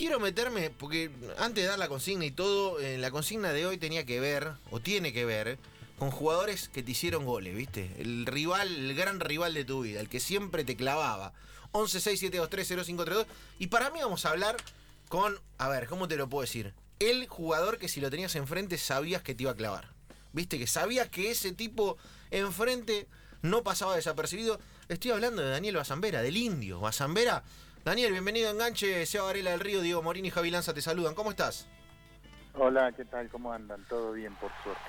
quiero 0.00 0.18
meterme, 0.18 0.70
porque 0.70 1.10
antes 1.36 1.62
de 1.62 1.68
dar 1.68 1.78
la 1.78 1.86
consigna 1.86 2.24
y 2.24 2.30
todo, 2.30 2.80
eh, 2.80 2.96
la 2.96 3.10
consigna 3.10 3.52
de 3.52 3.66
hoy 3.66 3.76
tenía 3.76 4.06
que 4.06 4.18
ver, 4.18 4.52
o 4.70 4.80
tiene 4.80 5.12
que 5.12 5.26
ver, 5.26 5.58
con 5.98 6.10
jugadores 6.10 6.70
que 6.70 6.82
te 6.82 6.92
hicieron 6.92 7.26
goles, 7.26 7.54
¿viste? 7.54 7.94
El 7.98 8.24
rival, 8.24 8.74
el 8.74 8.94
gran 8.94 9.20
rival 9.20 9.52
de 9.52 9.66
tu 9.66 9.82
vida, 9.82 10.00
el 10.00 10.08
que 10.08 10.18
siempre 10.18 10.64
te 10.64 10.74
clavaba. 10.74 11.34
1167230532. 11.74 13.26
Y 13.58 13.66
para 13.66 13.90
mí 13.90 13.98
vamos 14.00 14.24
a 14.24 14.30
hablar 14.30 14.56
con, 15.10 15.38
a 15.58 15.68
ver, 15.68 15.86
¿cómo 15.86 16.08
te 16.08 16.16
lo 16.16 16.30
puedo 16.30 16.40
decir? 16.40 16.72
El 16.98 17.28
jugador 17.28 17.76
que 17.76 17.90
si 17.90 18.00
lo 18.00 18.08
tenías 18.08 18.34
enfrente 18.36 18.78
sabías 18.78 19.20
que 19.20 19.34
te 19.34 19.42
iba 19.42 19.52
a 19.52 19.56
clavar. 19.56 19.90
¿Viste? 20.32 20.58
Que 20.58 20.66
sabías 20.66 21.10
que 21.10 21.30
ese 21.30 21.52
tipo 21.52 21.98
enfrente 22.30 23.06
no 23.42 23.62
pasaba 23.62 23.96
desapercibido. 23.96 24.60
Estoy 24.88 25.10
hablando 25.10 25.42
de 25.42 25.50
Daniel 25.50 25.76
Bazambera, 25.76 26.22
del 26.22 26.38
indio. 26.38 26.80
Bazambera. 26.80 27.44
Daniel, 27.84 28.12
bienvenido 28.12 28.48
a 28.48 28.52
Enganche, 28.52 29.06
Seba 29.06 29.24
Varela 29.24 29.50
del 29.52 29.60
Río, 29.60 29.80
Diego 29.80 30.02
Morín 30.02 30.26
y 30.26 30.30
Javi 30.30 30.50
Lanza 30.50 30.74
te 30.74 30.82
saludan. 30.82 31.14
¿Cómo 31.14 31.30
estás? 31.30 31.66
Hola, 32.54 32.92
¿qué 32.92 33.04
tal? 33.04 33.28
¿Cómo 33.30 33.52
andan? 33.52 33.84
Todo 33.88 34.12
bien, 34.12 34.34
por 34.36 34.50
suerte. 34.62 34.82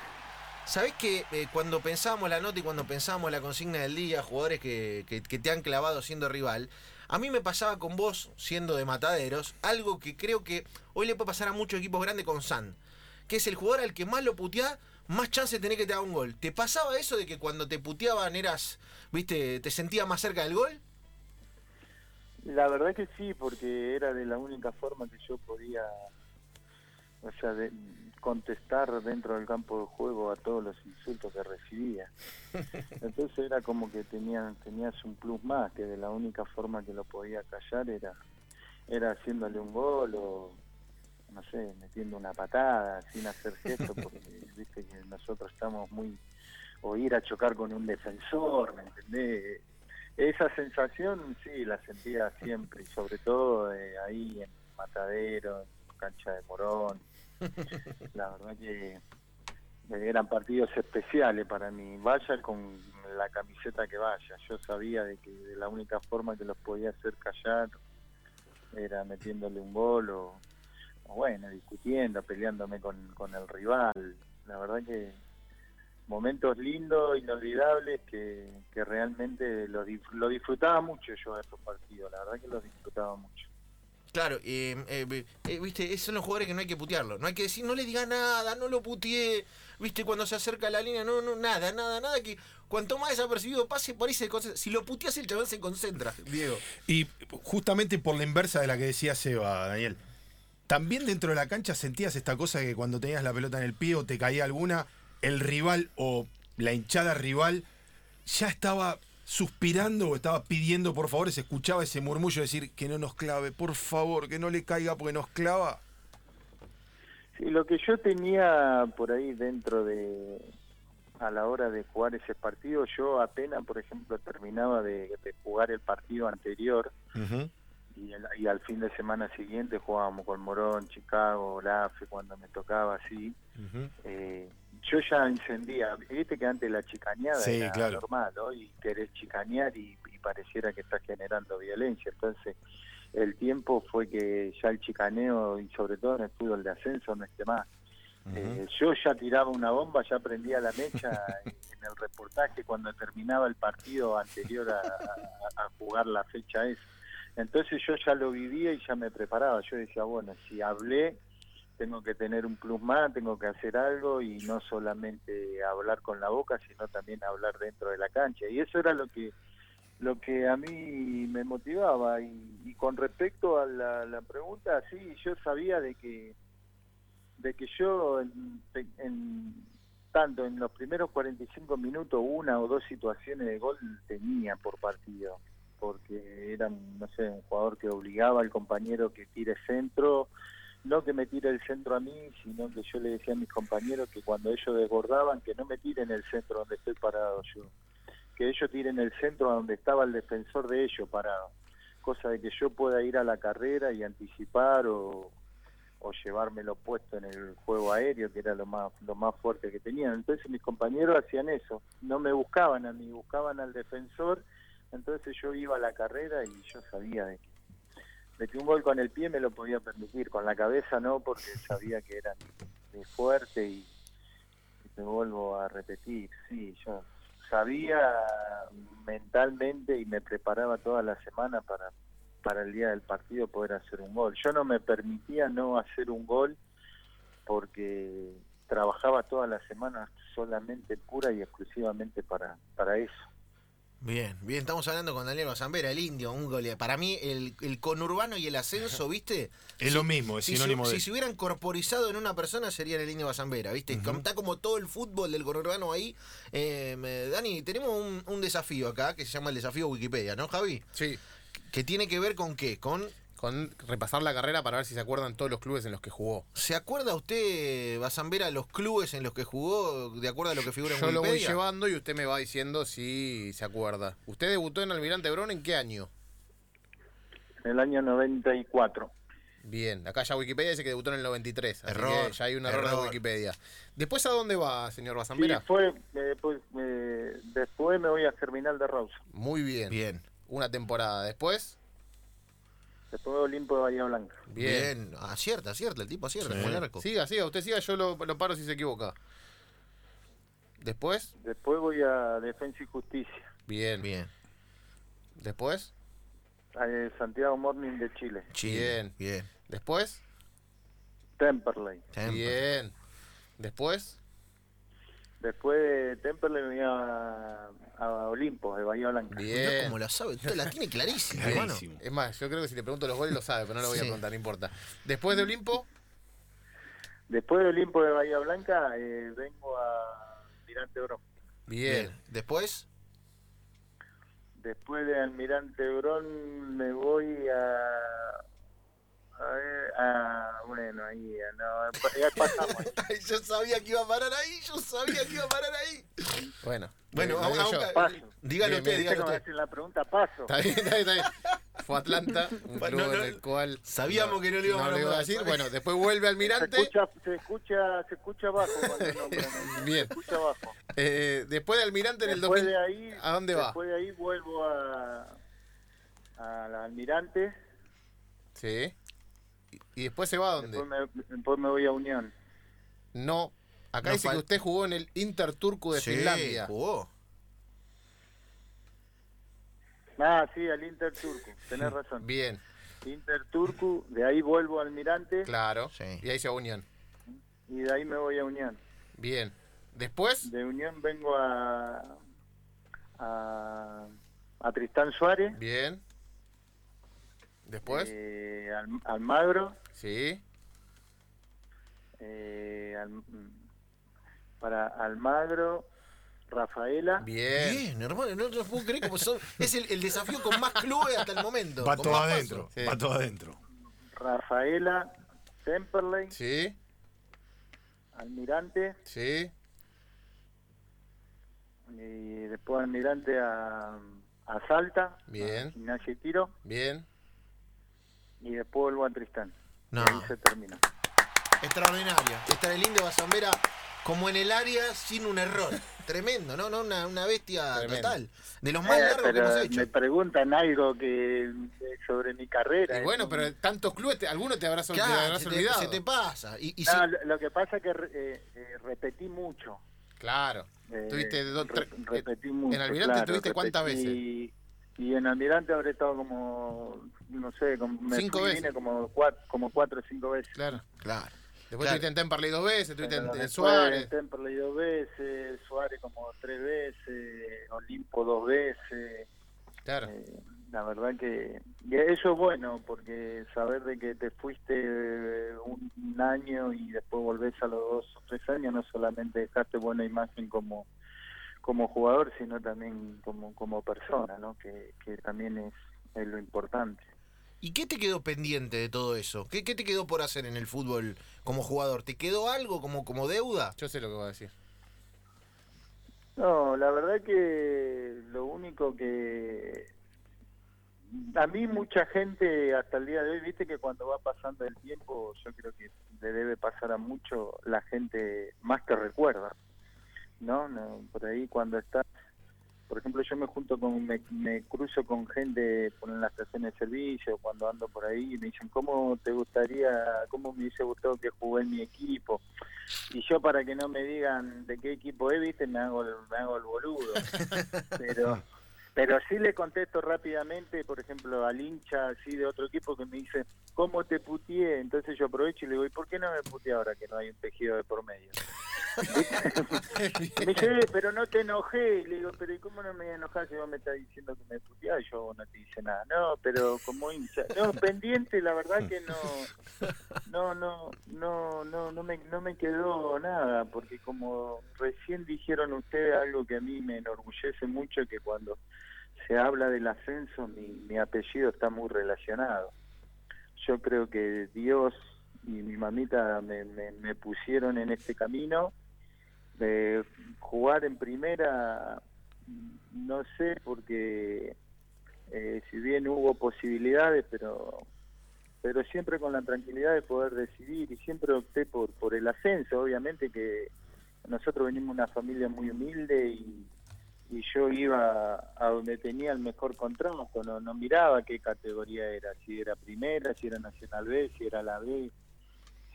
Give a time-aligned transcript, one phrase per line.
[0.66, 4.59] ¿Sabés que eh, cuando pensábamos la nota y cuando pensábamos la consigna del día, jugadores
[4.59, 6.70] que, que- que te han clavado siendo rival,
[7.08, 11.16] a mí me pasaba con vos, siendo de mataderos, algo que creo que hoy le
[11.16, 12.76] puede pasar a muchos equipos grandes con San,
[13.27, 14.77] que es el jugador al que más lo puteás,
[15.08, 16.35] más chance tenés que te haga un gol.
[16.35, 18.80] ¿Te pasaba eso de que cuando te puteaban eras,
[19.12, 20.80] viste, te sentías más cerca del gol?
[22.45, 25.84] La verdad que sí, porque era de la única forma que yo podía,
[27.22, 27.72] o sea, de-
[28.20, 32.10] contestar dentro del campo de juego a todos los insultos que recibía.
[33.01, 36.93] Entonces era como que tenías, tenías un plus más, que de la única forma que
[36.93, 38.13] lo podía callar era,
[38.88, 40.51] era haciéndole un gol o,
[41.32, 44.20] no sé, metiendo una patada, sin hacer gesto, porque
[44.55, 46.18] viste que nosotros estamos muy,
[46.82, 49.62] o ir a chocar con un defensor, ¿me entendés?
[50.22, 56.32] Esa sensación sí la sentía siempre, y sobre todo eh, ahí en Matadero, en cancha
[56.34, 57.00] de Morón.
[58.13, 59.00] La verdad que eh,
[59.90, 61.98] eran partidos especiales para mí.
[61.98, 62.78] Vaya con
[63.18, 64.36] la camiseta que vaya.
[64.47, 67.72] Yo sabía de que de la única forma que los podía hacer callar
[68.78, 70.40] era metiéndole un gol o,
[71.06, 74.16] o bueno, discutiendo, peleándome con, con el rival.
[74.46, 75.16] La verdad que
[76.07, 82.19] momentos lindos, inolvidables, que, que realmente lo, lo disfrutaba mucho yo de esos partidos, la
[82.19, 83.52] verdad que los disfrutaba mucho.
[84.12, 87.18] Claro, eh, eh, eh, viste, esos son los jugadores que no hay que putearlo.
[87.18, 89.46] No hay que decir, no le diga nada, no lo puteé.
[89.79, 92.22] Viste, cuando se acerca a la línea, no, no, nada, nada, nada.
[92.22, 92.38] Que
[92.68, 94.57] cuanto más desapercibido pase, por ahí se concentra.
[94.57, 96.57] Si lo puteas, el chaval se concentra, Diego.
[96.88, 97.07] Y
[97.44, 99.95] justamente por la inversa de la que decía Seba, Daniel.
[100.68, 103.73] También dentro de la cancha sentías esta cosa que cuando tenías la pelota en el
[103.73, 104.88] pie o te caía alguna,
[105.21, 106.27] el rival o
[106.57, 107.63] la hinchada rival
[108.25, 112.87] ya estaba suspirando o estaba pidiendo por favor, se escuchaba ese murmullo de decir que
[112.89, 115.79] no nos clave, por favor, que no le caiga porque nos clava.
[117.37, 120.37] Sí, lo que yo tenía por ahí dentro de,
[121.19, 125.71] a la hora de jugar ese partido, yo apenas, por ejemplo, terminaba de, de jugar
[125.71, 126.91] el partido anterior
[127.95, 132.47] y, el- y al fin de semana siguiente jugábamos con Morón, Chicago, Lafe, cuando me
[132.49, 133.33] tocaba así.
[134.03, 134.49] eh,
[134.90, 138.02] yo ya encendía, viste que antes la chicaneada Sí, era claro.
[138.02, 142.56] normal, hoy querés chicanear y, y pareciera que estás generando violencia, entonces
[143.14, 147.16] el tiempo fue que ya el chicaneo y sobre todo en el fútbol de ascenso
[147.16, 147.68] no esté más.
[148.36, 151.09] Eh, yo ya tiraba una bomba, ya prendía la mecha
[151.46, 156.81] en el reportaje cuando terminaba el partido anterior a, a- a jugar la fecha esa.
[157.36, 159.59] Entonces yo ya lo vivía y ya me preparaba.
[159.69, 161.18] Yo decía, bueno, si hablé,
[161.81, 166.19] tengo que tener un plus más, tengo que hacer algo y no solamente hablar con
[166.19, 168.47] la boca, sino también hablar dentro de la cancha.
[168.47, 169.31] Y eso era lo que
[169.97, 172.22] lo que a mí me motivaba.
[172.22, 176.36] Y, con respecto a la, pregunta, sí, yo sabía de que
[177.40, 178.62] de que yo en-
[180.12, 185.40] tanto en los primeros 45 minutos una o dos situaciones de gol tenía por partido
[185.80, 190.28] porque era no sé un jugador que obligaba al compañero que tire centro
[190.84, 193.50] no que me tire el centro a mí sino que yo le decía a mis
[193.50, 197.64] compañeros que cuando ellos desbordaban que no me tiren el centro donde estoy parado yo
[198.36, 201.50] que ellos tiren el centro a donde estaba el defensor de ellos parado
[202.02, 205.30] cosa de que yo pueda ir a la carrera y anticipar o,
[206.00, 209.80] o llevármelo puesto en el juego aéreo, que era lo más lo más fuerte que
[209.80, 210.16] tenían.
[210.16, 214.44] Entonces mis compañeros hacían eso, no me buscaban a mí, buscaban al defensor,
[214.92, 217.50] entonces yo iba a la carrera y yo sabía de que,
[218.47, 221.44] que un gol con el pie me lo podía permitir, con la cabeza no, porque
[221.68, 222.33] sabía que era
[222.94, 223.86] muy fuerte y,
[224.86, 227.04] y te vuelvo a repetir, sí, yo
[227.50, 228.00] sabía
[229.06, 231.92] mentalmente y me preparaba toda la semana para
[232.42, 234.36] para el día del partido poder hacer un gol.
[234.44, 236.57] Yo no me permitía no hacer un gol
[237.45, 238.33] porque
[238.68, 243.13] trabajaba toda la semana solamente pura y exclusivamente para, para eso.
[244.03, 246.80] Bien, bien, estamos hablando con Daniel Bazambera, el indio, un goleador.
[246.80, 249.51] Para mí, el, el conurbano y el ascenso, ¿viste?
[249.77, 253.00] Es lo mismo, es si, sinónimo de- si se hubieran corporizado en una persona, serían
[253.00, 253.94] el indio Bazambera, ¿viste?
[253.94, 256.15] Está como todo el fútbol del conurbano ahí.
[256.51, 260.81] Eh, Dani, tenemos un, un desafío acá que se llama el desafío Wikipedia, ¿no, Javi?
[260.94, 261.19] Sí.
[261.71, 262.80] Que tiene que ver con qué?
[262.80, 263.07] Con
[263.41, 266.11] con repasar la carrera para ver si se acuerdan todos los clubes en los que
[266.11, 266.45] jugó.
[266.53, 270.71] ¿Se acuerda usted, Basambera, los clubes en los que jugó, de acuerdo a lo que
[270.71, 274.15] figura en Yo lo voy llevando y usted me va diciendo si se acuerda.
[274.27, 276.07] ¿Usted debutó en Almirante Brown en qué año?
[277.63, 279.09] En el año 94.
[279.63, 282.55] Bien, acá ya Wikipedia dice que debutó en el 93, así Error, que ya hay
[282.55, 282.99] un error, error.
[282.99, 283.53] de Wikipedia.
[283.95, 285.61] ¿Después a dónde va, señor Sí, Basambera?
[285.61, 289.15] fue, eh, pues, eh, después me voy a Germinal de Rosa.
[289.33, 289.89] Muy bien.
[289.89, 290.21] Bien.
[290.47, 291.23] Una temporada.
[291.23, 291.79] ¿Después?
[293.12, 294.36] Después Olimpo de Bahía Blanca.
[294.48, 295.10] Bien.
[295.10, 295.19] Bien.
[295.22, 296.66] Acierta, acierta, el tipo acierta, Sí.
[296.66, 297.02] el arco.
[297.02, 299.13] Siga, siga, usted siga, yo lo, lo paro si se equivoca.
[300.80, 301.36] ¿Después?
[301.44, 303.54] Después voy a Defensa y Justicia.
[303.68, 304.02] Bien.
[304.02, 304.28] Bien.
[305.36, 305.94] ¿Después?
[306.75, 308.44] a, eh, Santiago Morning de Chile.
[308.54, 308.80] Chile.
[308.80, 309.13] Bien.
[309.19, 309.50] Bien.
[309.68, 310.22] ¿Después?
[311.38, 312.00] Temperley.
[312.13, 312.31] Temple.
[312.34, 312.94] Bien.
[313.58, 314.18] ¿Después?
[315.41, 317.67] Después de Temperley me voy a,
[317.97, 319.39] a Olimpo de Bahía Blanca.
[319.39, 319.85] Bien.
[319.85, 321.65] cómo la sabe, usted la tiene clarísima, hermano.
[321.67, 321.97] Clarísimo.
[321.99, 323.88] Es más, yo creo que si le pregunto los goles lo sabe, pero no lo
[323.89, 324.69] voy a preguntar, no importa.
[325.03, 325.85] ¿Después de Olimpo?
[327.29, 331.19] Después de Olimpo de Bahía Blanca eh, vengo a Almirante Brón.
[331.65, 332.07] Bien.
[332.09, 332.21] Bien.
[332.29, 332.88] Después,
[334.61, 337.77] Después de Almirante Brón me voy a...
[339.39, 342.75] A ver, a- bueno, ahí, a- no, ya pasamos.
[343.28, 346.06] yo sabía que iba a parar ahí, yo sabía que iba a parar ahí.
[346.63, 346.92] Bueno.
[347.13, 347.58] Bueno, aún-
[347.94, 348.16] Paso.
[348.42, 348.84] dígalo Bien, usted, bien.
[348.84, 349.42] ¿Viste dígalo usted.
[349.42, 350.06] hacen la pregunta?
[350.06, 350.42] Paso.
[350.44, 351.25] Está bien, está bien, está bien.
[351.86, 353.80] Fue a Atlanta, un Bueno, club no, en el cual.
[353.84, 355.44] sabíamos que no le íbamos a iba nombrar, decir.
[355.44, 356.81] Bueno, después vuelve Se Almirante.
[356.81, 358.72] escucha, se escucha, se escucha abajo.
[359.84, 360.08] Bien.
[360.08, 360.74] Se escucha abajo.
[360.96, 362.78] Eh, después de Almirante en el Después 2000.
[362.78, 363.66] de ahí, ¿A dónde va?
[363.66, 365.38] Después de ahí vuelvo a
[366.38, 367.54] al Almirante.
[368.54, 368.94] Sí.
[369.71, 370.77] ¿Y- ¿Y después se va a dónde?
[370.77, 372.33] Después me, después me voy a Unión.
[373.13, 373.51] No.
[373.91, 376.65] Acá No dice que usted jugó en el Inter Turco de Sí, Finlandia.
[376.68, 377.09] jugó.
[380.19, 381.51] Ah, sí, al Inter Turku.
[381.69, 382.25] Tenés razón.
[382.27, 382.59] Bien,
[383.06, 385.89] Inter Turku, de ahí vuelvo a Almirante claro.
[385.89, 386.03] Sí.
[386.21, 386.83] Y ahí se va a Unión.
[387.67, 388.77] y de ahí me voy a Unión.
[389.17, 389.51] Bien.
[389.95, 392.17] Después, De Unión vengo a
[393.19, 394.07] a,
[394.62, 396.01] a Tristán Suárez, bien.
[397.71, 400.44] Después, eh, al, Almagro, sí.
[402.19, 403.23] eh, al-
[404.59, 405.88] para Almagro,
[406.50, 407.71] Rafaela, Bien.
[407.71, 409.39] Bien, hermano, no lo puedo creer como son.
[409.57, 411.85] Es el, el desafío con más clubes hasta el momento.
[411.85, 412.69] Va todo adentro.
[412.75, 412.83] Sí.
[412.83, 413.53] Va todo adentro.
[414.15, 415.12] Rafaela,
[415.63, 416.75] Temperley, Sí,
[418.17, 419.50] Almirante sí.
[421.89, 423.97] y después Almirante a,
[424.47, 425.69] a Salta, Bien.
[425.69, 427.06] a Gimnasia y Tiro Bien.
[428.41, 429.53] Y después vuelvo a Tristán.
[429.91, 430.03] No.
[430.05, 430.77] Y ahí se termina.
[432.73, 433.51] El indio Basambera
[434.03, 435.69] como en el área sin un error.
[436.07, 436.69] Tremendo, ¿no?
[436.69, 437.95] no una, una bestia Tremendo.
[438.01, 438.29] total.
[438.61, 439.79] De los más Eh, largos que hemos hecho.
[439.79, 441.51] me preguntan algo que
[442.07, 442.99] sobre mi carrera.
[442.99, 445.79] Y bueno, pero tantos clubes, te- alguno te habrás, te Claro, habrás se, te, olvidado.
[445.81, 446.59] se te pasa.
[446.59, 449.79] Y, y No, si- lo, lo que pasa es que eh, eh, repetí mucho.
[450.17, 450.65] Claro.
[451.09, 452.75] Tuviste dos, re- tres- repetí mucho.
[452.75, 454.51] en Almirante claro, tuviste cuántas repetí-
[454.97, 456.99] Y en Almirante habré estado como,
[457.39, 458.62] no sé, como, me Cinco fui veces.
[458.63, 460.54] vine como cuatro, como cuatro o cinco veces.
[460.54, 460.81] Claro.
[460.98, 461.25] Claro.
[461.69, 461.95] Después Claro.
[461.95, 464.10] estuviste en Temperley dos veces, estuviste en, en Suárez.
[464.10, 469.28] Temperley dos veces, Suárez como tres veces, Olimpo dos veces.
[469.86, 470.07] Claro.
[470.10, 470.25] Eh,
[470.72, 475.92] la verdad que y eso es bueno porque saber de que te fuiste eh, un,
[476.01, 480.05] un año y después volvés a los dos o tres años no solamente dejaste buena
[480.05, 480.86] imagen como
[481.60, 485.74] como jugador sino también como como persona no que, que también es,
[486.15, 487.03] es lo importante
[487.62, 489.48] ¿Y qué te quedó pendiente de todo eso?
[489.50, 492.01] ¿Qué, qué te quedó por hacer en el fútbol como jugador?
[492.01, 493.72] ¿Te quedó algo como, como deuda?
[493.77, 494.50] Yo sé lo que voy a decir.
[496.38, 499.86] No, la verdad que lo único que
[501.36, 504.75] a mí mucha gente hasta el día de hoy, viste que cuando va pasando el
[504.77, 505.91] tiempo, yo creo que
[506.22, 509.56] le debe pasar a mucho la gente más que recuerda,
[510.39, 510.70] ¿no?
[510.70, 512.06] No, por ahí cuando estás,
[512.91, 516.63] por ejemplo, yo me junto con, me, me cruzo con gente por en la estación
[516.63, 519.88] de servicio, cuando ando por ahí, y me dicen, ¿cómo te gustaría,
[520.27, 522.41] cómo me hubiese gustado que jugué en mi equipo?
[523.13, 526.15] Y yo para que no me digan de qué equipo es, viste, me hago el,
[526.29, 527.13] me hago el boludo.
[527.98, 528.43] Pero
[528.93, 533.19] pero sí le contesto rápidamente, por ejemplo, al hincha así de otro equipo que me
[533.19, 534.80] dice, ¿cómo te puteé?
[534.80, 537.18] Entonces yo aprovecho y le digo, ¿y por qué no me puteé ahora que no
[537.18, 538.30] hay un tejido de por medio?
[540.40, 542.00] me dice, "Eh, pero no te enojé.
[542.00, 543.96] Y le digo, pero ¿y cómo no me voy a enojar si vos me estás
[543.96, 545.04] diciendo que me puteás?
[545.12, 546.04] Yo no te dice nada.
[546.10, 547.46] No, pero como hincha.
[547.56, 549.16] No, pendiente, la verdad que no
[550.32, 556.16] no no no no no me no me quedó nada porque como recién dijeron ustedes
[556.16, 558.58] algo que a mí me enorgullece mucho que cuando
[559.28, 562.72] se habla del ascenso mi, mi apellido está muy relacionado
[563.68, 564.94] yo creo que Dios
[565.46, 568.74] y mi mamita me, me, pusieron en este camino.
[569.58, 570.03] de
[570.39, 572.01] jugar en primera,
[572.91, 574.56] no sé, porque
[575.32, 577.80] eh, si bien hubo posibilidades, pero
[578.62, 582.82] pero siempre con la tranquilidad de poder decidir y siempre opté por por el ascenso,
[582.82, 583.70] obviamente que
[584.27, 586.65] nosotros venimos de una familia muy humilde y,
[587.31, 592.33] y yo iba a donde tenía el mejor contrato, no, no miraba qué categoría era,
[592.45, 595.09] si era primera, si era Nacional B, si era la B.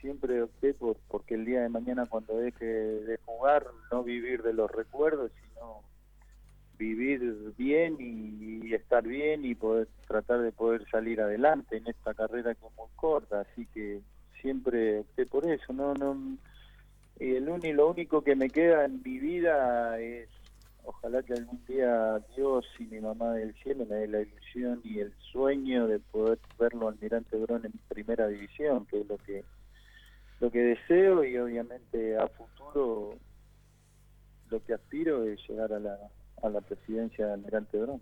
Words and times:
Siempre 0.01 0.43
opté 0.43 0.73
por 0.73 0.97
porque 1.09 1.35
el 1.35 1.45
día 1.45 1.61
de 1.61 1.69
mañana 1.69 2.07
cuando 2.07 2.39
deje 2.39 2.65
de 2.65 3.19
jugar 3.19 3.67
no 3.93 4.03
vivir 4.03 4.43
de 4.43 4.55
los 4.55 4.71
recuerdos, 4.71 5.31
sino 5.43 5.83
vivir 6.79 7.53
bien 7.59 7.97
y, 8.01 8.73
estar 8.75 9.07
bien 9.07 9.45
y 9.45 9.55
poder 9.55 9.89
tratar 10.09 10.41
de 10.41 10.53
poder 10.53 10.89
salir 10.91 11.21
adelante 11.21 11.77
en 11.77 11.87
esta 11.87 12.15
carrera 12.15 12.55
que 12.55 12.67
muy 12.77 12.89
corta, 12.97 13.41
así 13.41 13.67
que 13.67 14.01
siempre 14.41 15.01
opté 15.01 15.27
por 15.27 15.49
eso, 15.49 15.73
no 15.73 15.95
no 15.95 16.37
y 17.19 17.37
el 17.37 17.49
único, 17.49 17.75
lo 17.75 17.91
único 17.91 18.23
que 18.23 18.37
me 18.37 18.51
queda 18.51 18.85
en 18.85 19.03
mi 19.03 19.19
vida 19.19 19.99
es 19.99 20.29
ojalá 20.87 21.23
que 21.23 21.35
algún 21.35 21.65
día 21.67 22.19
Dios 22.37 22.65
y 22.79 22.85
mi 22.85 23.01
mamá 23.01 23.35
del 23.35 23.55
cielo 23.63 23.85
me 23.87 23.97
dé 23.97 24.09
la 24.09 24.23
ilusión 24.23 24.81
y 24.85 25.01
el 25.01 25.13
sueño 25.33 25.87
de 25.87 25.99
poder 25.99 26.39
verlo 26.59 26.89
Almirante 26.89 27.37
Brón 27.37 27.67
en 27.67 27.73
primera 27.89 28.29
división, 28.29 28.87
que 28.87 29.01
es 29.01 29.07
lo 29.07 29.19
que 29.19 29.45
lo 30.39 30.51
que 30.51 30.59
deseo 30.59 31.25
y 31.25 31.37
obviamente 31.39 32.17
a 32.17 32.29
futuro 32.29 33.19
lo 34.49 34.65
que 34.65 34.75
aspiro 34.75 35.25
es 35.25 35.41
llegar 35.49 35.73
a 35.73 35.81
la, 35.81 35.99
a 36.43 36.49
la 36.49 36.61
presidencia 36.61 37.27
de 37.27 37.33
Almirante 37.33 37.79
Brón. 37.79 38.01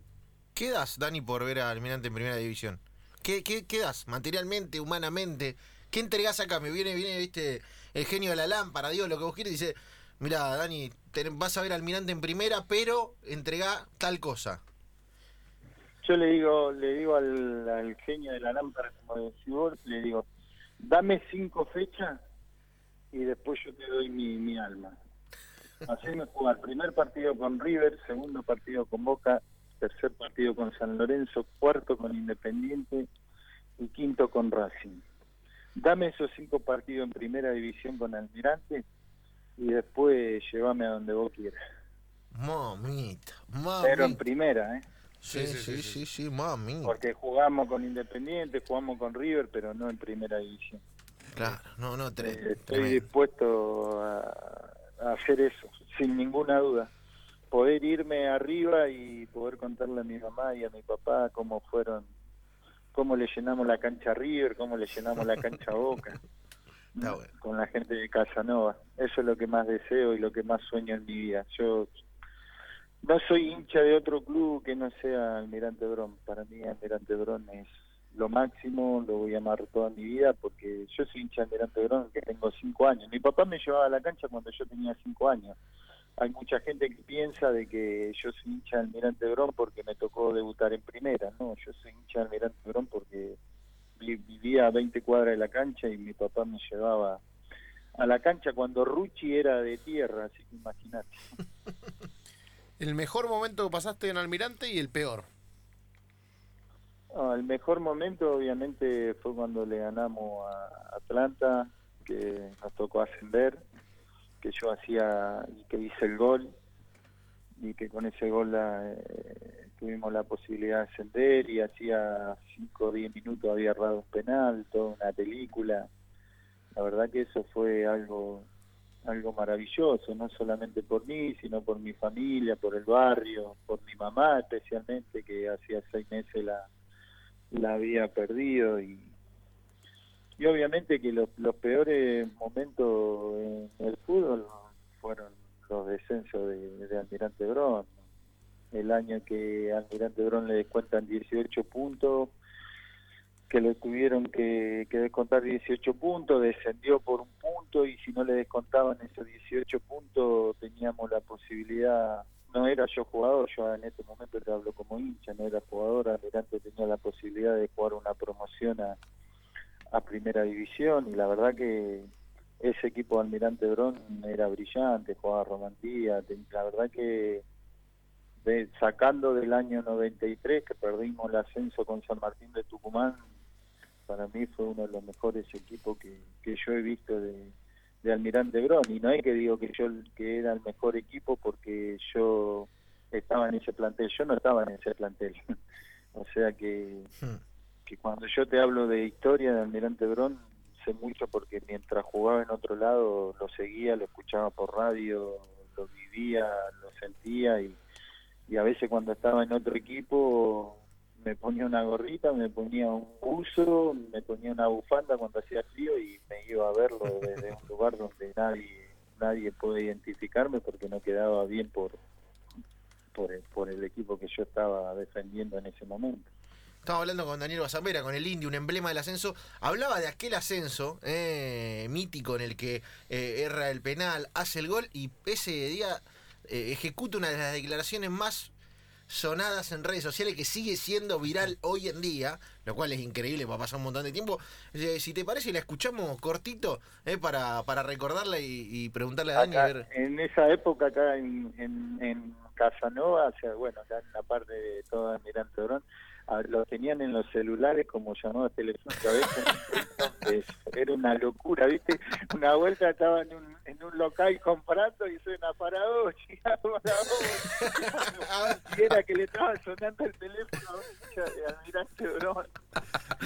¿Qué 0.52 0.70
das, 0.70 0.98
Dani, 0.98 1.20
por 1.20 1.44
ver 1.44 1.60
a 1.60 1.70
Almirante 1.70 2.08
en 2.08 2.14
primera 2.14 2.36
división? 2.36 2.78
¿Qué, 3.22 3.42
qué, 3.42 3.66
qué 3.66 3.80
das 3.80 4.06
materialmente, 4.06 4.78
humanamente? 4.78 5.56
¿Qué 5.90 6.00
entregás 6.00 6.40
acá? 6.40 6.60
Me 6.60 6.70
viene, 6.70 6.94
viene, 6.94 7.18
viste, 7.18 7.62
el 7.94 8.04
genio 8.04 8.30
de 8.30 8.36
la 8.36 8.46
lámpara, 8.46 8.90
digo, 8.90 9.06
lo 9.06 9.16
que 9.16 9.24
vos 9.24 9.34
quieres, 9.34 9.52
dice, 9.52 9.74
mira, 10.18 10.40
Dani, 10.56 10.90
vas 11.32 11.56
a 11.56 11.62
ver 11.62 11.72
Almirante 11.72 12.12
en 12.12 12.20
primera, 12.20 12.66
pero 12.68 13.14
entrega 13.24 13.86
tal 13.98 14.20
cosa. 14.20 14.62
Yo 16.06 16.16
le 16.16 16.26
digo, 16.26 16.72
le 16.72 16.94
digo 16.98 17.16
al, 17.16 17.96
genio 18.04 18.32
de 18.32 18.40
la 18.40 18.52
lámpara, 18.52 18.92
como 19.06 19.30
decís 19.30 19.48
vos, 19.48 19.74
le 19.84 20.02
digo, 20.02 20.26
dame 20.78 21.22
cinco 21.30 21.64
fechas 21.66 22.20
y 23.10 23.18
después 23.18 23.58
yo 23.64 23.74
te 23.74 23.86
doy 23.86 24.10
mi, 24.10 24.36
mi 24.36 24.58
alma. 24.58 24.90
Haceme 25.88 26.26
jugar 26.26 26.60
primer 26.60 26.92
partido 26.92 27.36
con 27.36 27.58
River, 27.58 27.98
segundo 28.06 28.42
partido 28.42 28.84
con 28.84 29.04
Boca, 29.04 29.40
tercer 29.78 30.12
partido 30.12 30.54
con 30.54 30.72
San 30.78 30.98
Lorenzo, 30.98 31.46
cuarto 31.58 31.96
con 31.96 32.14
Independiente 32.14 33.06
y 33.78 33.88
quinto 33.88 34.28
con 34.28 34.50
Racing. 34.50 35.00
Dame 35.74 36.08
esos 36.08 36.30
cinco 36.36 36.60
partidos 36.60 37.06
en 37.06 37.12
primera 37.12 37.50
división 37.50 37.98
con 37.98 38.14
Almirante 38.14 38.84
y 39.56 39.66
después 39.72 40.42
llévame 40.52 40.86
a 40.86 40.90
donde 40.90 41.12
vos 41.12 41.32
quieras. 41.32 41.62
Mamita, 42.38 43.32
mamita. 43.48 43.82
Pero 43.82 44.04
en 44.04 44.16
primera, 44.16 44.76
¿eh? 44.76 44.80
Sí, 45.20 45.46
sí, 45.46 45.80
sí, 45.82 46.04
sí, 46.04 46.28
mami. 46.28 46.82
Porque 46.84 47.14
jugamos 47.14 47.66
con 47.66 47.82
Independiente, 47.82 48.62
jugamos 48.66 48.98
con 48.98 49.14
River, 49.14 49.48
pero 49.50 49.72
no 49.72 49.88
en 49.88 49.96
primera 49.96 50.36
división. 50.36 50.82
Claro, 51.34 51.62
no, 51.78 51.96
no, 51.96 52.12
tres. 52.12 52.36
Eh, 52.36 52.52
estoy 52.52 52.90
dispuesto 52.90 54.02
a, 54.02 55.12
hacer 55.14 55.40
eso, 55.40 55.70
sin 55.96 56.16
ninguna 56.16 56.58
duda. 56.58 56.90
Poder 57.48 57.82
irme 57.84 58.28
arriba 58.28 58.88
y 58.90 59.26
poder 59.26 59.56
contarle 59.56 60.02
a 60.02 60.04
mi 60.04 60.18
mamá 60.18 60.54
y 60.54 60.64
a 60.64 60.70
mi 60.70 60.82
papá 60.82 61.30
cómo 61.30 61.60
fueron, 61.60 62.04
cómo 62.92 63.16
le 63.16 63.26
llenamos 63.34 63.66
la 63.66 63.78
cancha 63.78 64.10
a 64.10 64.14
River, 64.14 64.56
cómo 64.56 64.76
le 64.76 64.86
llenamos 64.86 65.24
la 65.24 65.36
cancha 65.36 65.70
a 65.70 65.74
Boca. 65.74 66.20
con 67.40 67.56
la 67.56 67.66
gente 67.66 67.94
de 67.94 68.08
Casanova. 68.08 68.76
Eso 68.96 69.20
es 69.20 69.26
lo 69.26 69.36
que 69.36 69.46
más 69.46 69.66
deseo 69.66 70.14
y 70.14 70.18
lo 70.18 70.32
que 70.32 70.42
más 70.42 70.60
sueño 70.62 70.94
en 70.94 71.04
mi 71.04 71.14
vida. 71.14 71.44
Yo 71.58 71.88
no 73.02 73.18
soy 73.28 73.52
hincha 73.52 73.80
de 73.80 73.96
otro 73.96 74.22
club 74.22 74.62
que 74.62 74.74
no 74.74 74.90
sea 75.02 75.38
Almirante 75.38 75.86
Brón. 75.86 76.16
Para 76.24 76.44
mí 76.44 76.62
Almirante 76.62 77.14
Brón 77.14 77.48
es 77.50 77.68
lo 78.14 78.28
máximo, 78.28 79.04
lo 79.06 79.18
voy 79.18 79.34
a 79.34 79.38
amar 79.38 79.66
toda 79.72 79.90
mi 79.90 80.04
vida 80.04 80.32
porque 80.34 80.86
yo 80.96 81.04
soy 81.06 81.22
hincha 81.22 81.42
de 81.42 81.56
Almirante 81.56 81.84
Brón 81.84 82.10
que 82.12 82.20
tengo 82.20 82.50
cinco 82.52 82.86
años. 82.86 83.10
Mi 83.10 83.18
papá 83.18 83.44
me 83.44 83.58
llevaba 83.58 83.86
a 83.86 83.90
la 83.90 84.00
cancha 84.00 84.28
cuando 84.28 84.50
yo 84.50 84.64
tenía 84.66 84.96
cinco 85.02 85.28
años. 85.28 85.56
Hay 86.16 86.30
mucha 86.30 86.60
gente 86.60 86.88
que 86.88 87.02
piensa 87.02 87.50
de 87.50 87.66
que 87.66 88.12
yo 88.22 88.30
soy 88.30 88.52
hincha 88.52 88.76
de 88.76 88.82
Almirante 88.84 89.26
Brón 89.26 89.50
porque 89.56 89.82
me 89.82 89.96
tocó 89.96 90.32
debutar 90.32 90.72
en 90.72 90.80
primera. 90.80 91.32
No, 91.40 91.54
yo 91.56 91.72
soy 91.82 91.90
hincha 91.90 92.20
de 92.20 92.24
Almirante 92.26 92.68
Brón 92.68 92.86
porque 92.86 93.36
vivía 93.98 94.66
a 94.66 94.70
20 94.70 95.00
cuadras 95.02 95.32
de 95.32 95.36
la 95.36 95.48
cancha 95.48 95.88
y 95.88 95.96
mi 95.96 96.12
papá 96.12 96.44
me 96.44 96.58
llevaba 96.70 97.20
a 97.96 98.06
la 98.06 98.18
cancha 98.18 98.52
cuando 98.52 98.84
Ruchi 98.84 99.36
era 99.36 99.62
de 99.62 99.78
tierra, 99.78 100.26
así 100.26 100.42
que 100.50 100.56
imagínate. 100.56 101.16
¿El 102.78 102.94
mejor 102.94 103.28
momento 103.28 103.64
que 103.64 103.70
pasaste 103.70 104.10
en 104.10 104.16
Almirante 104.16 104.72
y 104.72 104.78
el 104.78 104.88
peor? 104.88 105.24
el 107.36 107.44
mejor 107.44 107.78
momento 107.78 108.34
obviamente 108.34 109.14
fue 109.14 109.34
cuando 109.34 109.64
le 109.64 109.78
ganamos 109.78 110.52
a 110.52 110.96
Atlanta, 110.96 111.68
que 112.04 112.50
nos 112.60 112.72
tocó 112.74 113.02
ascender, 113.02 113.56
que 114.40 114.50
yo 114.50 114.72
hacía 114.72 115.46
y 115.56 115.62
que 115.64 115.78
hice 115.78 116.06
el 116.06 116.18
gol 116.18 116.50
y 117.62 117.72
que 117.74 117.88
con 117.88 118.06
ese 118.06 118.28
gol 118.30 118.52
la, 118.52 118.92
eh, 118.92 119.33
tuvimos 119.84 120.14
la 120.14 120.22
posibilidad 120.22 120.78
de 120.78 120.92
ascender 120.92 121.50
y 121.50 121.60
hacía 121.60 122.34
5 122.56 122.84
o 122.86 122.90
10 122.90 123.14
minutos 123.14 123.50
había 123.50 123.72
errado 123.72 123.98
un 123.98 124.10
penal, 124.10 124.64
toda 124.72 124.96
una 124.96 125.12
película. 125.12 125.88
La 126.74 126.82
verdad 126.82 127.10
que 127.10 127.20
eso 127.22 127.44
fue 127.52 127.86
algo 127.86 128.44
algo 129.04 129.34
maravilloso, 129.34 130.14
no 130.14 130.30
solamente 130.30 130.82
por 130.82 131.06
mí, 131.06 131.34
sino 131.34 131.60
por 131.60 131.78
mi 131.78 131.92
familia, 131.92 132.56
por 132.56 132.74
el 132.74 132.84
barrio, 132.84 133.56
por 133.66 133.82
mi 133.82 133.94
mamá 133.96 134.40
especialmente, 134.40 135.22
que 135.22 135.50
hacía 135.50 135.82
seis 135.92 136.10
meses 136.10 136.42
la, 136.42 136.66
la 137.50 137.74
había 137.74 138.08
perdido 138.08 138.80
y, 138.80 138.98
y 140.38 140.46
obviamente 140.46 140.98
que 140.98 141.12
los, 141.12 141.28
los 141.36 141.54
peores 141.56 142.32
momentos 142.38 143.34
en 143.78 143.86
el 143.88 143.96
fútbol 143.98 144.46
fueron 145.02 145.30
los 145.68 145.86
descensos 145.86 146.48
de, 146.48 146.86
de 146.86 146.98
Almirante 146.98 147.44
Brón, 147.44 147.84
el 148.76 148.90
año 148.92 149.22
que 149.24 149.72
Almirante 149.72 150.22
Brón 150.22 150.48
le 150.48 150.54
descuentan 150.54 151.06
18 151.06 151.64
puntos, 151.64 152.28
que 153.48 153.60
le 153.60 153.74
tuvieron 153.76 154.26
que, 154.26 154.86
descontar 154.90 155.42
18 155.42 155.94
puntos, 155.94 156.42
descendió 156.42 156.98
por 156.98 157.20
un 157.20 157.28
punto 157.40 157.86
y 157.86 157.96
si 157.98 158.10
no 158.12 158.24
le 158.24 158.32
descontaban 158.32 158.98
esos 159.00 159.24
18 159.26 159.78
puntos 159.78 160.56
teníamos 160.58 161.08
la 161.08 161.20
posibilidad, 161.20 162.24
no 162.52 162.66
era 162.66 162.84
yo 162.86 163.04
jugador, 163.04 163.48
yo 163.56 163.72
en 163.74 163.84
este 163.84 164.02
momento 164.02 164.40
te 164.40 164.50
hablo 164.50 164.72
como 164.72 164.98
hincha, 164.98 165.34
no 165.34 165.46
era 165.46 165.60
jugador, 165.70 166.08
Almirante 166.08 166.58
tenía 166.58 166.86
la 166.86 166.96
posibilidad 166.96 167.54
de 167.56 167.68
jugar 167.74 167.94
una 167.94 168.14
promoción 168.14 168.80
a, 168.80 168.96
primera 170.00 170.42
división 170.42 171.08
y 171.08 171.14
la 171.14 171.28
verdad 171.28 171.54
que 171.54 172.04
ese 172.58 172.88
equipo 172.88 173.20
Almirante 173.20 173.66
Brón 173.66 174.00
era 174.26 174.48
brillante, 174.48 175.14
jugaba 175.14 175.44
Romandía, 175.44 176.20
la 176.50 176.64
verdad 176.64 176.90
que 176.90 177.44
sacando 178.78 179.34
del 179.34 179.52
año 179.52 179.82
93 179.82 180.64
que 180.64 180.74
perdimos 180.74 181.30
el 181.30 181.36
ascenso 181.36 181.84
con 181.84 182.02
San 182.02 182.18
Martín 182.20 182.52
de 182.52 182.64
Tucumán, 182.64 183.16
para 184.06 184.26
mí 184.28 184.46
fue 184.46 184.66
uno 184.66 184.86
de 184.86 184.92
los 184.92 185.02
mejores 185.02 185.46
equipos 185.54 185.98
que, 185.98 186.20
que 186.42 186.54
yo 186.54 186.72
he 186.72 186.82
visto 186.82 187.18
de, 187.18 187.46
de 188.02 188.12
Almirante 188.12 188.60
Brón 188.60 188.82
y 188.88 189.00
no 189.00 189.10
es 189.10 189.22
que 189.22 189.32
digo 189.32 189.58
que 189.58 189.72
yo 189.76 189.88
que 190.14 190.38
era 190.38 190.52
el 190.52 190.60
mejor 190.60 190.96
equipo 190.96 191.36
porque 191.36 191.96
yo 192.14 192.68
estaba 193.10 193.48
en 193.48 193.54
ese 193.54 193.72
plantel, 193.72 194.10
yo 194.16 194.24
no 194.26 194.34
estaba 194.34 194.62
en 194.64 194.70
ese 194.70 194.94
plantel. 194.94 195.34
o 196.12 196.24
sea 196.34 196.52
que, 196.52 197.02
hmm. 197.22 197.36
que 197.86 197.96
cuando 197.96 198.26
yo 198.26 198.46
te 198.46 198.60
hablo 198.60 198.86
de 198.86 199.06
historia 199.06 199.54
de 199.54 199.62
Almirante 199.62 200.06
Brón, 200.06 200.38
sé 200.84 200.92
mucho 200.92 201.26
porque 201.28 201.62
mientras 201.66 202.04
jugaba 202.04 202.42
en 202.42 202.50
otro 202.50 202.76
lado 202.76 203.34
lo 203.40 203.48
seguía, 203.48 203.96
lo 203.96 204.04
escuchaba 204.04 204.50
por 204.50 204.76
radio, 204.76 205.38
lo 205.76 205.86
vivía, 205.88 206.46
lo 206.82 206.92
sentía 207.00 207.60
y 207.62 207.74
y 208.48 208.56
a 208.56 208.62
veces 208.62 208.88
cuando 208.88 209.12
estaba 209.12 209.42
en 209.42 209.52
otro 209.52 209.74
equipo 209.76 210.76
me 211.24 211.34
ponía 211.36 211.64
una 211.64 211.82
gorrita, 211.82 212.32
me 212.32 212.50
ponía 212.50 212.88
un 212.88 213.08
buzo, 213.20 213.94
me 214.12 214.20
ponía 214.22 214.52
una 214.52 214.66
bufanda 214.66 215.16
cuando 215.16 215.38
hacía 215.38 215.62
frío 215.72 215.98
y 215.98 216.20
me 216.28 216.44
iba 216.48 216.68
a 216.68 216.72
verlo 216.72 217.00
desde 217.22 217.52
un 217.52 217.68
lugar 217.68 217.96
donde 217.96 218.32
nadie 218.36 218.84
nadie 219.20 219.52
puede 219.52 219.82
identificarme 219.82 220.60
porque 220.60 220.88
no 220.88 221.00
quedaba 221.00 221.44
bien 221.44 221.68
por 221.68 221.92
por 223.14 223.32
el, 223.32 223.42
por 223.54 223.70
el 223.70 223.82
equipo 223.84 224.18
que 224.18 224.26
yo 224.26 224.42
estaba 224.42 224.92
defendiendo 224.96 225.56
en 225.56 225.66
ese 225.66 225.86
momento. 225.86 226.28
Estaba 226.80 226.98
hablando 226.98 227.24
con 227.24 227.40
Daniel 227.40 227.60
Bazambera, 227.60 228.02
con 228.02 228.14
el 228.14 228.26
Indio, 228.26 228.48
un 228.48 228.54
emblema 228.54 228.90
del 228.90 228.98
ascenso. 228.98 229.34
Hablaba 229.60 230.00
de 230.00 230.08
aquel 230.08 230.34
ascenso 230.34 230.98
eh, 231.02 231.86
mítico 231.88 232.36
en 232.36 232.42
el 232.42 232.56
que 232.56 232.82
eh, 233.08 233.42
erra 233.46 233.70
el 233.70 233.80
penal, 233.80 234.28
hace 234.34 234.58
el 234.58 234.68
gol 234.68 234.88
y 234.92 235.10
ese 235.24 235.52
día 235.68 236.02
eh, 236.48 236.72
ejecuta 236.72 237.18
una 237.18 237.28
de 237.30 237.38
las 237.38 237.52
declaraciones 237.52 238.10
más 238.10 238.50
sonadas 239.06 239.70
en 239.72 239.84
redes 239.84 240.02
sociales 240.02 240.34
que 240.34 240.44
sigue 240.44 240.76
siendo 240.76 241.20
viral 241.20 241.58
hoy 241.60 241.88
en 241.88 242.00
día, 242.00 242.40
lo 242.64 242.74
cual 242.74 242.90
es 242.92 243.00
increíble 243.00 243.46
para 243.46 243.58
pasar 243.58 243.76
un 243.76 243.84
montón 243.84 244.04
de 244.04 244.12
tiempo. 244.12 244.38
Eh, 244.72 244.98
si 244.98 245.12
te 245.12 245.24
parece, 245.24 245.52
la 245.52 245.58
escuchamos 245.58 246.18
cortito 246.20 246.80
eh, 247.04 247.18
para, 247.18 247.62
para 247.64 247.82
recordarla 247.82 248.38
y, 248.40 248.68
y 248.70 248.88
preguntarle 248.88 249.32
a 249.34 249.40
Dani 249.40 249.56
a 249.56 249.64
ver. 249.66 249.86
en 249.94 250.18
esa 250.18 250.48
época 250.50 250.86
acá 250.86 251.16
en, 251.16 251.52
en, 251.58 251.98
en 252.02 252.34
Casanova, 252.54 253.28
o 253.28 253.38
sea, 253.40 253.54
bueno, 253.54 253.80
acá 253.82 253.98
en 253.98 254.12
la 254.12 254.22
parte 254.22 254.52
de 254.54 254.82
todo 254.84 255.12
Almirante 255.12 255.60
Brón, 255.60 255.82
a- 256.26 256.40
lo 256.42 256.64
tenían 256.64 257.02
en 257.02 257.12
los 257.12 257.26
celulares 257.30 257.86
como 257.86 258.14
llamada 258.14 258.48
telefónica. 258.50 259.10
a 259.10 259.12
veces, 259.12 260.44
era 260.74 260.92
una 260.94 261.14
locura, 261.14 261.66
¿viste? 261.66 262.00
Una 262.34 262.54
vuelta 262.54 262.88
estaba 262.88 263.20
en 263.22 263.34
un, 263.34 263.53
en 263.64 263.82
un 263.82 263.96
local 263.98 264.38
comprando 264.40 265.06
y 265.06 265.18
suena 265.20 265.52
para 265.54 265.78
vos, 265.88 266.14
chica, 266.26 266.56
para 266.56 266.78
vos. 266.78 268.56
Y 268.76 268.82
era 268.82 269.02
que 269.02 269.14
le 269.14 269.24
estaba 269.24 269.54
sonando 269.64 270.04
el 270.04 270.18
teléfono 270.18 270.70
a 270.70 270.74
un 270.74 270.82
hincha 270.82 271.22
de 271.22 271.46
Almirante 271.46 272.06
Brón. 272.08 272.48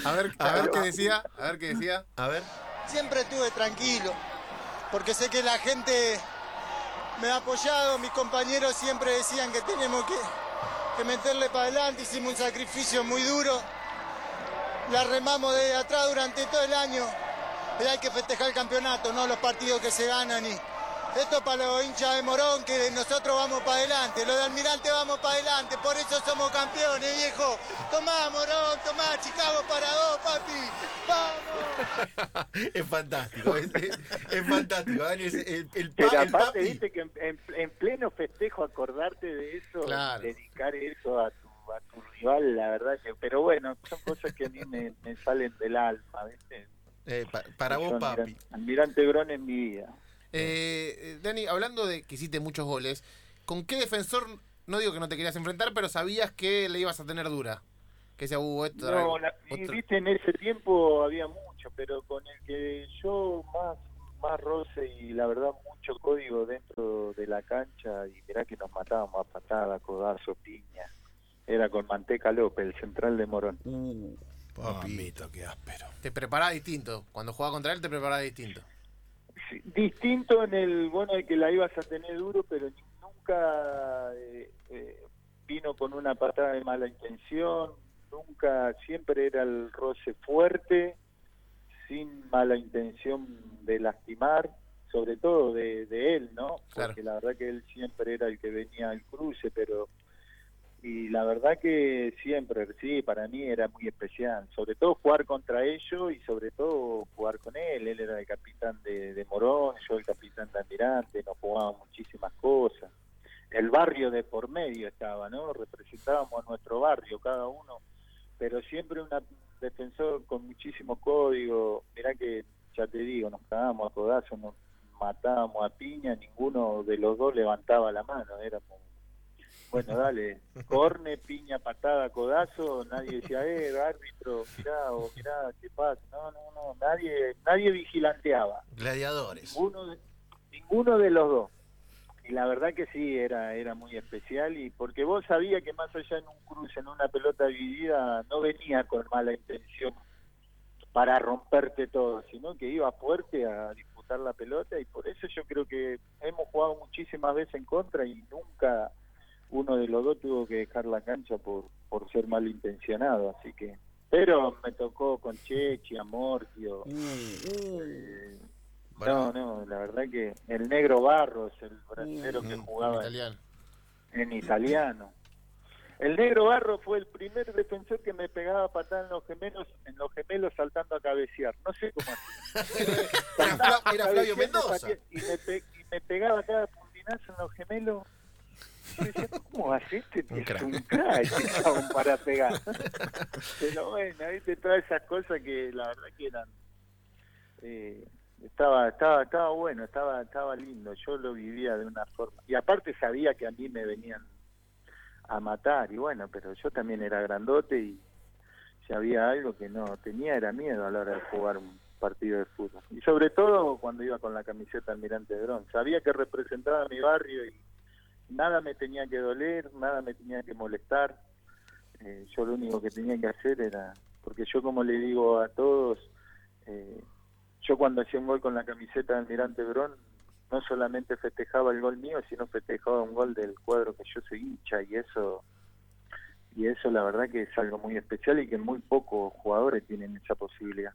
A 0.04 0.12
ver, 0.12 0.32
a 0.38 0.52
ver 0.52 0.70
qué 0.70 0.80
decía, 0.80 1.24
a 1.38 1.42
ver 1.42 1.58
qué 1.58 1.74
decía. 1.74 2.04
A 2.16 2.28
ver. 2.28 2.42
Siempre 2.86 3.20
estuve 3.20 3.50
tranquilo, 3.50 4.12
porque 4.90 5.14
sé 5.14 5.28
que 5.28 5.42
la 5.42 5.58
gente 5.58 6.18
me 7.20 7.30
ha 7.30 7.36
apoyado, 7.36 7.98
mis 7.98 8.10
compañeros 8.10 8.74
siempre 8.74 9.10
decían 9.10 9.52
que 9.52 9.60
tenemos 9.62 10.04
que, 10.04 10.14
que 10.96 11.04
meterle 11.04 11.50
para 11.50 11.64
adelante, 11.64 12.02
hicimos 12.02 12.32
un 12.32 12.38
sacrificio 12.38 13.02
muy 13.04 13.22
duro, 13.22 13.60
la 14.92 15.04
remamos 15.04 15.54
de 15.54 15.74
atrás 15.74 16.08
durante 16.08 16.46
todo 16.46 16.62
el 16.62 16.72
año, 16.72 17.04
pero 17.78 17.90
hay 17.90 17.98
que 17.98 18.10
festejar 18.10 18.48
el 18.48 18.54
campeonato, 18.54 19.12
no 19.12 19.26
los 19.26 19.38
partidos 19.38 19.80
que 19.80 19.90
se 19.90 20.06
ganan 20.06 20.44
y 20.44 20.56
esto 21.18 21.42
para 21.42 21.64
los 21.66 21.84
hinchas 21.84 22.16
de 22.16 22.22
Morón, 22.22 22.62
que 22.64 22.90
nosotros 22.90 23.34
vamos 23.34 23.60
para 23.62 23.78
adelante, 23.78 24.24
los 24.26 24.36
de 24.36 24.42
Almirante 24.44 24.90
vamos 24.90 25.18
para 25.20 25.34
adelante, 25.34 25.76
por 25.82 25.96
eso 25.96 26.20
somos 26.24 26.50
campeones, 26.52 27.16
viejo. 27.16 27.58
Tomá, 27.90 28.28
Morón, 28.30 28.78
tomá, 28.84 29.18
Chicago 29.20 29.62
para 29.68 29.90
dos, 29.90 30.18
papi. 30.18 30.52
Vamos. 31.08 32.46
es 32.74 32.86
fantástico, 32.86 33.56
es, 33.56 33.74
es- 33.74 33.98
es 34.30 34.48
fantástico, 34.48 35.02
Dani. 35.02 35.24
es 35.24 35.34
el, 35.34 35.68
el, 35.74 35.90
pa- 35.90 35.94
Pero 35.96 36.10
el 36.22 36.28
aparte, 36.28 36.46
papi. 36.46 36.58
viste 36.60 36.92
que 36.92 37.00
en, 37.00 37.12
en- 37.16 37.40
en 37.56 37.70
pleno 37.70 38.10
festejo 38.10 38.62
acordarte 38.64 39.26
de 39.34 39.56
eso, 39.56 39.80
Claro. 39.86 40.20
dedicar 40.22 40.74
eso 40.74 41.18
a 41.18 41.30
tu, 41.30 41.48
a 41.72 41.80
tu 41.92 42.00
rival, 42.12 42.54
la 42.54 42.68
verdad 42.70 42.98
que... 43.02 43.14
Pero 43.14 43.40
bueno, 43.42 43.76
son 43.88 43.98
cosas 44.04 44.32
que 44.34 44.44
a 44.44 44.48
mí 44.50 44.60
me, 44.66 44.92
me 45.02 45.16
salen 45.24 45.56
del 45.58 45.76
alma, 45.76 46.24
¿viste? 46.26 46.68
Eh, 47.08 47.24
pa- 47.30 47.42
para 47.56 47.76
Yo, 47.76 47.90
vos, 47.92 48.00
papi. 48.00 48.20
Almirante, 48.20 48.46
Almirante 48.54 49.06
Brón 49.06 49.30
en 49.30 49.46
mi 49.46 49.54
vida. 49.70 49.94
Eh, 50.32 50.94
eh, 50.98 51.18
Dani, 51.22 51.46
hablando 51.46 51.86
de 51.86 52.02
que 52.02 52.16
hiciste 52.16 52.38
muchos 52.38 52.66
goles, 52.66 53.02
¿con 53.46 53.64
qué 53.64 53.76
defensor, 53.76 54.26
no 54.66 54.78
digo 54.78 54.92
que 54.92 55.00
no 55.00 55.08
te 55.08 55.16
querías 55.16 55.34
enfrentar, 55.36 55.72
pero 55.74 55.88
sabías 55.88 56.32
que 56.32 56.68
le 56.68 56.78
ibas 56.80 57.00
a 57.00 57.06
tener 57.06 57.26
dura? 57.30 57.62
Que 58.18 58.24
decía, 58.26 58.38
uh, 58.38 58.64
esto 58.66 58.90
No, 58.90 59.18
la- 59.18 59.34
viste, 59.48 59.96
en 59.96 60.08
ese 60.08 60.34
tiempo 60.34 61.02
había 61.02 61.26
mucho, 61.26 61.70
pero 61.74 62.02
con 62.02 62.22
el 62.26 62.40
que 62.46 62.86
yo 63.02 63.42
más 63.54 63.78
más 64.20 64.40
roce 64.40 64.84
y 65.00 65.12
la 65.12 65.28
verdad 65.28 65.50
mucho 65.64 65.96
código 66.00 66.44
dentro 66.44 67.12
de 67.12 67.24
la 67.28 67.40
cancha 67.42 68.04
y 68.08 68.20
mirá 68.26 68.44
que 68.44 68.56
nos 68.56 68.68
matábamos 68.72 69.14
a 69.14 69.22
patada, 69.32 69.78
codazo, 69.78 70.34
piña. 70.42 70.92
Era 71.46 71.68
con 71.68 71.86
Manteca 71.86 72.32
López, 72.32 72.66
el 72.66 72.80
central 72.80 73.16
de 73.16 73.26
Morón. 73.26 73.58
Uh, 73.64 74.16
papi. 74.60 74.88
Mamita, 74.90 75.28
qué 75.32 75.44
áspero. 75.44 75.86
te 76.02 76.10
preparaba 76.12 76.50
distinto. 76.52 77.04
Cuando 77.12 77.32
jugaba 77.32 77.54
contra 77.54 77.72
él 77.72 77.80
te 77.80 77.88
preparaba 77.88 78.20
distinto. 78.20 78.60
Sí, 79.50 79.60
distinto 79.74 80.44
en 80.44 80.54
el 80.54 80.88
bueno 80.90 81.14
de 81.14 81.24
que 81.24 81.36
la 81.36 81.50
ibas 81.50 81.76
a 81.78 81.80
tener 81.82 82.16
duro 82.18 82.42
pero 82.42 82.68
nunca 83.00 84.12
eh, 84.14 84.50
eh, 84.70 85.02
vino 85.46 85.74
con 85.74 85.94
una 85.94 86.14
patada 86.14 86.52
de 86.52 86.64
mala 86.64 86.86
intención 86.86 87.70
nunca 88.12 88.74
siempre 88.84 89.26
era 89.26 89.42
el 89.42 89.70
roce 89.72 90.12
fuerte 90.14 90.96
sin 91.86 92.28
mala 92.30 92.56
intención 92.56 93.26
de 93.62 93.78
lastimar 93.78 94.50
sobre 94.92 95.16
todo 95.16 95.54
de, 95.54 95.86
de 95.86 96.16
él 96.16 96.30
no 96.34 96.56
Claro. 96.74 96.88
porque 96.90 97.02
la 97.02 97.14
verdad 97.14 97.36
que 97.36 97.48
él 97.48 97.62
siempre 97.72 98.14
era 98.14 98.26
el 98.26 98.38
que 98.38 98.50
venía 98.50 98.90
al 98.90 99.02
cruce 99.04 99.50
pero 99.50 99.88
y 100.82 101.08
la 101.08 101.24
verdad 101.24 101.58
que 101.58 102.14
siempre, 102.22 102.66
sí, 102.80 103.02
para 103.02 103.26
mí 103.26 103.42
era 103.42 103.66
muy 103.68 103.88
especial. 103.88 104.48
Sobre 104.54 104.76
todo 104.76 104.94
jugar 104.94 105.24
contra 105.24 105.64
ellos 105.64 106.12
y 106.12 106.20
sobre 106.20 106.52
todo 106.52 107.06
jugar 107.16 107.38
con 107.38 107.56
él. 107.56 107.88
Él 107.88 108.00
era 108.00 108.18
el 108.18 108.26
capitán 108.26 108.80
de, 108.84 109.26
Morón, 109.28 109.74
yo 109.88 109.98
el 109.98 110.06
capitán 110.06 110.48
de 110.52 110.60
Almirante, 110.60 111.22
nos 111.24 111.36
jugábamos 111.38 111.88
muchísimas 111.88 112.32
cosas. 112.34 112.90
El 113.50 113.70
barrio 113.70 114.10
de 114.10 114.22
por 114.22 114.48
medio 114.48 114.86
estaba, 114.86 115.28
¿no? 115.28 115.52
Representábamos 115.52 116.44
a 116.44 116.48
nuestro 116.48 116.80
barrio, 116.80 117.18
cada 117.18 117.48
uno. 117.48 117.78
Pero 118.38 118.60
siempre 118.62 119.00
un 119.00 119.08
defensor 119.60 120.24
con 120.26 120.46
muchísimo 120.46 120.96
código. 120.96 121.82
Mirá 121.96 122.14
que, 122.14 122.44
ya 122.76 122.86
te 122.86 122.98
digo, 122.98 123.30
nos 123.30 123.40
cagábamos 123.48 123.90
a 123.90 123.94
codazos, 123.94 124.38
nos 124.38 124.54
matábamos 125.00 125.64
a 125.64 125.74
piña, 125.76 126.14
ninguno 126.14 126.84
de 126.84 126.98
los 126.98 127.18
dos 127.18 127.34
levantaba 127.34 127.90
la 127.90 128.04
mano. 128.04 128.38
Éramos 128.38 128.78
bueno, 129.70 129.96
dale, 129.96 130.40
corne, 130.66 131.18
piña, 131.18 131.58
patada, 131.58 132.08
codazo, 132.10 132.84
nadie 132.86 133.20
decía, 133.20 133.44
eh, 133.46 133.78
árbitro, 133.78 134.44
mirá, 134.56 134.92
o 134.92 135.10
mirá, 135.14 135.50
¿qué 135.60 135.68
pasa? 135.70 136.00
No, 136.10 136.30
no, 136.30 136.40
no, 136.54 136.74
nadie, 136.80 137.36
nadie 137.44 137.70
vigilanteaba, 137.70 138.62
Gladiadores. 138.76 139.54
ninguno 139.54 139.86
de, 139.86 139.98
ninguno 140.50 140.98
de 140.98 141.10
los 141.10 141.28
dos. 141.28 141.50
Y 142.24 142.32
la 142.32 142.46
verdad 142.46 142.74
que 142.74 142.86
sí, 142.86 143.18
era, 143.18 143.54
era 143.54 143.74
muy 143.74 143.96
especial, 143.96 144.56
y 144.56 144.70
porque 144.70 145.04
vos 145.04 145.24
sabías 145.26 145.62
que 145.62 145.72
más 145.72 145.94
allá 145.94 146.18
en 146.18 146.28
un 146.28 146.44
cruce, 146.46 146.80
en 146.80 146.88
una 146.88 147.08
pelota 147.08 147.46
dividida, 147.46 148.22
no 148.30 148.40
venía 148.40 148.84
con 148.84 149.06
mala 149.10 149.32
intención 149.32 149.94
para 150.92 151.18
romperte 151.18 151.86
todo, 151.86 152.22
sino 152.30 152.56
que 152.56 152.68
iba 152.68 152.90
fuerte 152.92 153.46
a 153.46 153.72
disputar 153.74 154.18
la 154.20 154.32
pelota, 154.32 154.80
y 154.80 154.84
por 154.86 155.06
eso 155.06 155.26
yo 155.34 155.44
creo 155.44 155.66
que 155.66 156.00
hemos 156.20 156.48
jugado 156.48 156.76
muchísimas 156.76 157.34
veces 157.34 157.54
en 157.54 157.64
contra 157.64 158.06
y 158.06 158.14
nunca 158.30 158.90
uno 159.50 159.76
de 159.76 159.88
los 159.88 160.04
dos 160.04 160.18
tuvo 160.20 160.46
que 160.46 160.56
dejar 160.56 160.84
la 160.86 161.00
cancha 161.00 161.38
por, 161.38 161.64
por 161.88 162.10
ser 162.10 162.26
malintencionado, 162.28 163.34
así 163.38 163.52
que... 163.54 163.78
Pero 164.10 164.56
me 164.64 164.72
tocó 164.72 165.18
con 165.18 165.36
Chechi, 165.44 165.96
Amortio... 165.98 166.84
eh, 166.86 168.38
no, 168.98 169.32
no, 169.32 169.64
la 169.66 169.78
verdad 169.78 170.04
que 170.10 170.34
el 170.48 170.68
negro 170.68 171.02
Barros, 171.02 171.52
el 171.60 171.78
brasilero 171.88 172.42
que 172.42 172.56
Mm, 172.56 172.64
jugaba 172.64 172.94
en, 172.94 173.00
italiano. 173.02 173.36
en 174.12 174.32
italiano. 174.32 175.12
El 176.00 176.16
negro 176.16 176.46
Barro 176.46 176.78
fue 176.78 176.98
el 176.98 177.06
primer 177.06 177.52
defensor 177.52 178.00
que 178.00 178.12
me 178.12 178.28
pegaba 178.28 178.68
patada 178.72 179.02
en 179.04 179.10
los 179.10 179.24
gemelos, 179.26 179.66
en 179.84 179.96
los 179.96 180.12
gemelos 180.14 180.52
saltando 180.56 180.96
a 180.96 181.00
cabecear. 181.00 181.54
No 181.66 181.72
sé 181.74 181.92
cómo. 181.92 182.16
Era, 183.38 183.56
Fla- 183.56 183.94
era 183.94 184.06
Flavio 184.08 184.36
Mendoza. 184.36 184.88
Y 185.10 185.16
me, 185.16 185.38
pe- 185.38 185.62
y 185.74 185.84
me 185.90 186.00
pegaba 186.00 186.42
cada 186.44 186.66
puntinazo 186.68 187.32
en 187.32 187.38
los 187.38 187.52
gemelos. 187.52 188.02
Yo 188.98 189.04
decía, 189.04 189.28
¿cómo 189.52 189.74
este? 189.76 190.24
Un 190.30 190.38
Es 190.38 190.46
crack. 190.46 190.62
un 190.62 190.72
crack, 190.82 191.22
este 191.22 191.62
chabón, 191.62 191.88
para 191.92 192.16
pegar. 192.16 192.52
Pero 193.60 193.90
bueno, 193.90 194.16
viste 194.32 194.56
todas 194.56 194.84
esas 194.84 195.02
cosas 195.02 195.40
que 195.42 195.70
la 195.72 195.88
verdad 195.88 196.08
que 196.16 196.26
eran... 196.26 196.48
eh, 197.62 198.04
estaba 198.44 198.88
estaba 198.88 199.22
estaba 199.24 199.50
bueno, 199.50 199.84
estaba 199.84 200.22
estaba 200.22 200.54
lindo. 200.56 200.92
Yo 200.94 201.16
lo 201.16 201.32
vivía 201.32 201.76
de 201.76 201.86
una 201.86 202.04
forma. 202.06 202.42
Y 202.46 202.54
aparte 202.54 202.94
sabía 202.98 203.34
que 203.34 203.46
a 203.46 203.50
mí 203.50 203.68
me 203.68 203.84
venían 203.84 204.22
a 205.28 205.40
matar. 205.40 205.92
Y 205.92 205.96
bueno, 205.98 206.28
pero 206.28 206.52
yo 206.54 206.70
también 206.70 207.02
era 207.02 207.20
grandote 207.20 207.78
y 207.80 208.00
si 208.86 208.92
había 208.94 209.28
algo 209.30 209.56
que 209.56 209.68
no 209.68 209.96
tenía 209.98 210.36
era 210.36 210.52
miedo 210.52 210.86
a 210.86 210.90
la 210.90 211.00
hora 211.00 211.14
de 211.14 211.20
jugar 211.32 211.58
un 211.58 211.78
partido 211.98 212.38
de 212.38 212.44
fútbol. 212.44 212.82
Y 212.90 213.00
sobre 213.00 213.30
todo 213.30 213.76
cuando 213.78 214.04
iba 214.04 214.18
con 214.20 214.32
la 214.32 214.44
camiseta 214.44 214.92
Almirante 214.92 215.34
de 215.34 215.42
Brón. 215.42 215.66
Sabía 215.72 216.00
que 216.00 216.12
representaba 216.12 216.82
a 216.84 216.88
mi 216.88 217.00
barrio 217.00 217.44
y 217.44 217.52
nada 218.30 218.60
me 218.60 218.74
tenía 218.74 219.06
que 219.06 219.18
doler, 219.18 219.72
nada 219.74 220.02
me 220.02 220.14
tenía 220.14 220.42
que 220.42 220.54
molestar. 220.54 221.20
Eh, 222.00 222.26
yo 222.36 222.44
lo 222.44 222.54
único 222.54 222.80
que 222.80 222.90
tenía 222.90 223.18
que 223.18 223.26
hacer 223.26 223.60
era, 223.60 223.92
porque 224.22 224.44
yo 224.52 224.62
como 224.62 224.84
le 224.84 224.94
digo 224.94 225.40
a 225.40 225.48
todos, 225.48 225.98
eh, 226.66 227.02
yo 227.62 227.76
cuando 227.76 228.02
hacía 228.02 228.20
un 228.20 228.26
gol 228.26 228.40
con 228.40 228.54
la 228.54 228.64
camiseta 228.64 229.14
de 229.14 229.20
Almirante 229.20 229.64
Brón, 229.64 229.92
no 230.50 230.60
solamente 230.62 231.16
festejaba 231.16 231.72
el 231.72 231.80
gol 231.80 231.96
mío, 231.98 232.20
sino 232.28 232.46
festejaba 232.46 233.02
un 233.02 233.14
gol 233.14 233.34
del 233.34 233.54
cuadro 233.58 233.94
que 233.94 234.04
yo 234.04 234.20
soy 234.22 234.40
hincha 234.40 234.82
y 234.82 234.96
eso 234.96 235.42
y 236.56 236.66
eso 236.66 236.90
la 236.90 237.04
verdad 237.04 237.28
que 237.30 237.42
es 237.42 237.58
algo 237.58 237.78
muy 237.78 237.96
especial 237.96 238.40
y 238.40 238.48
que 238.48 238.58
muy 238.58 238.80
pocos 238.80 239.32
jugadores 239.34 239.86
tienen 239.86 240.16
esa 240.16 240.34
posibilidad. 240.34 240.92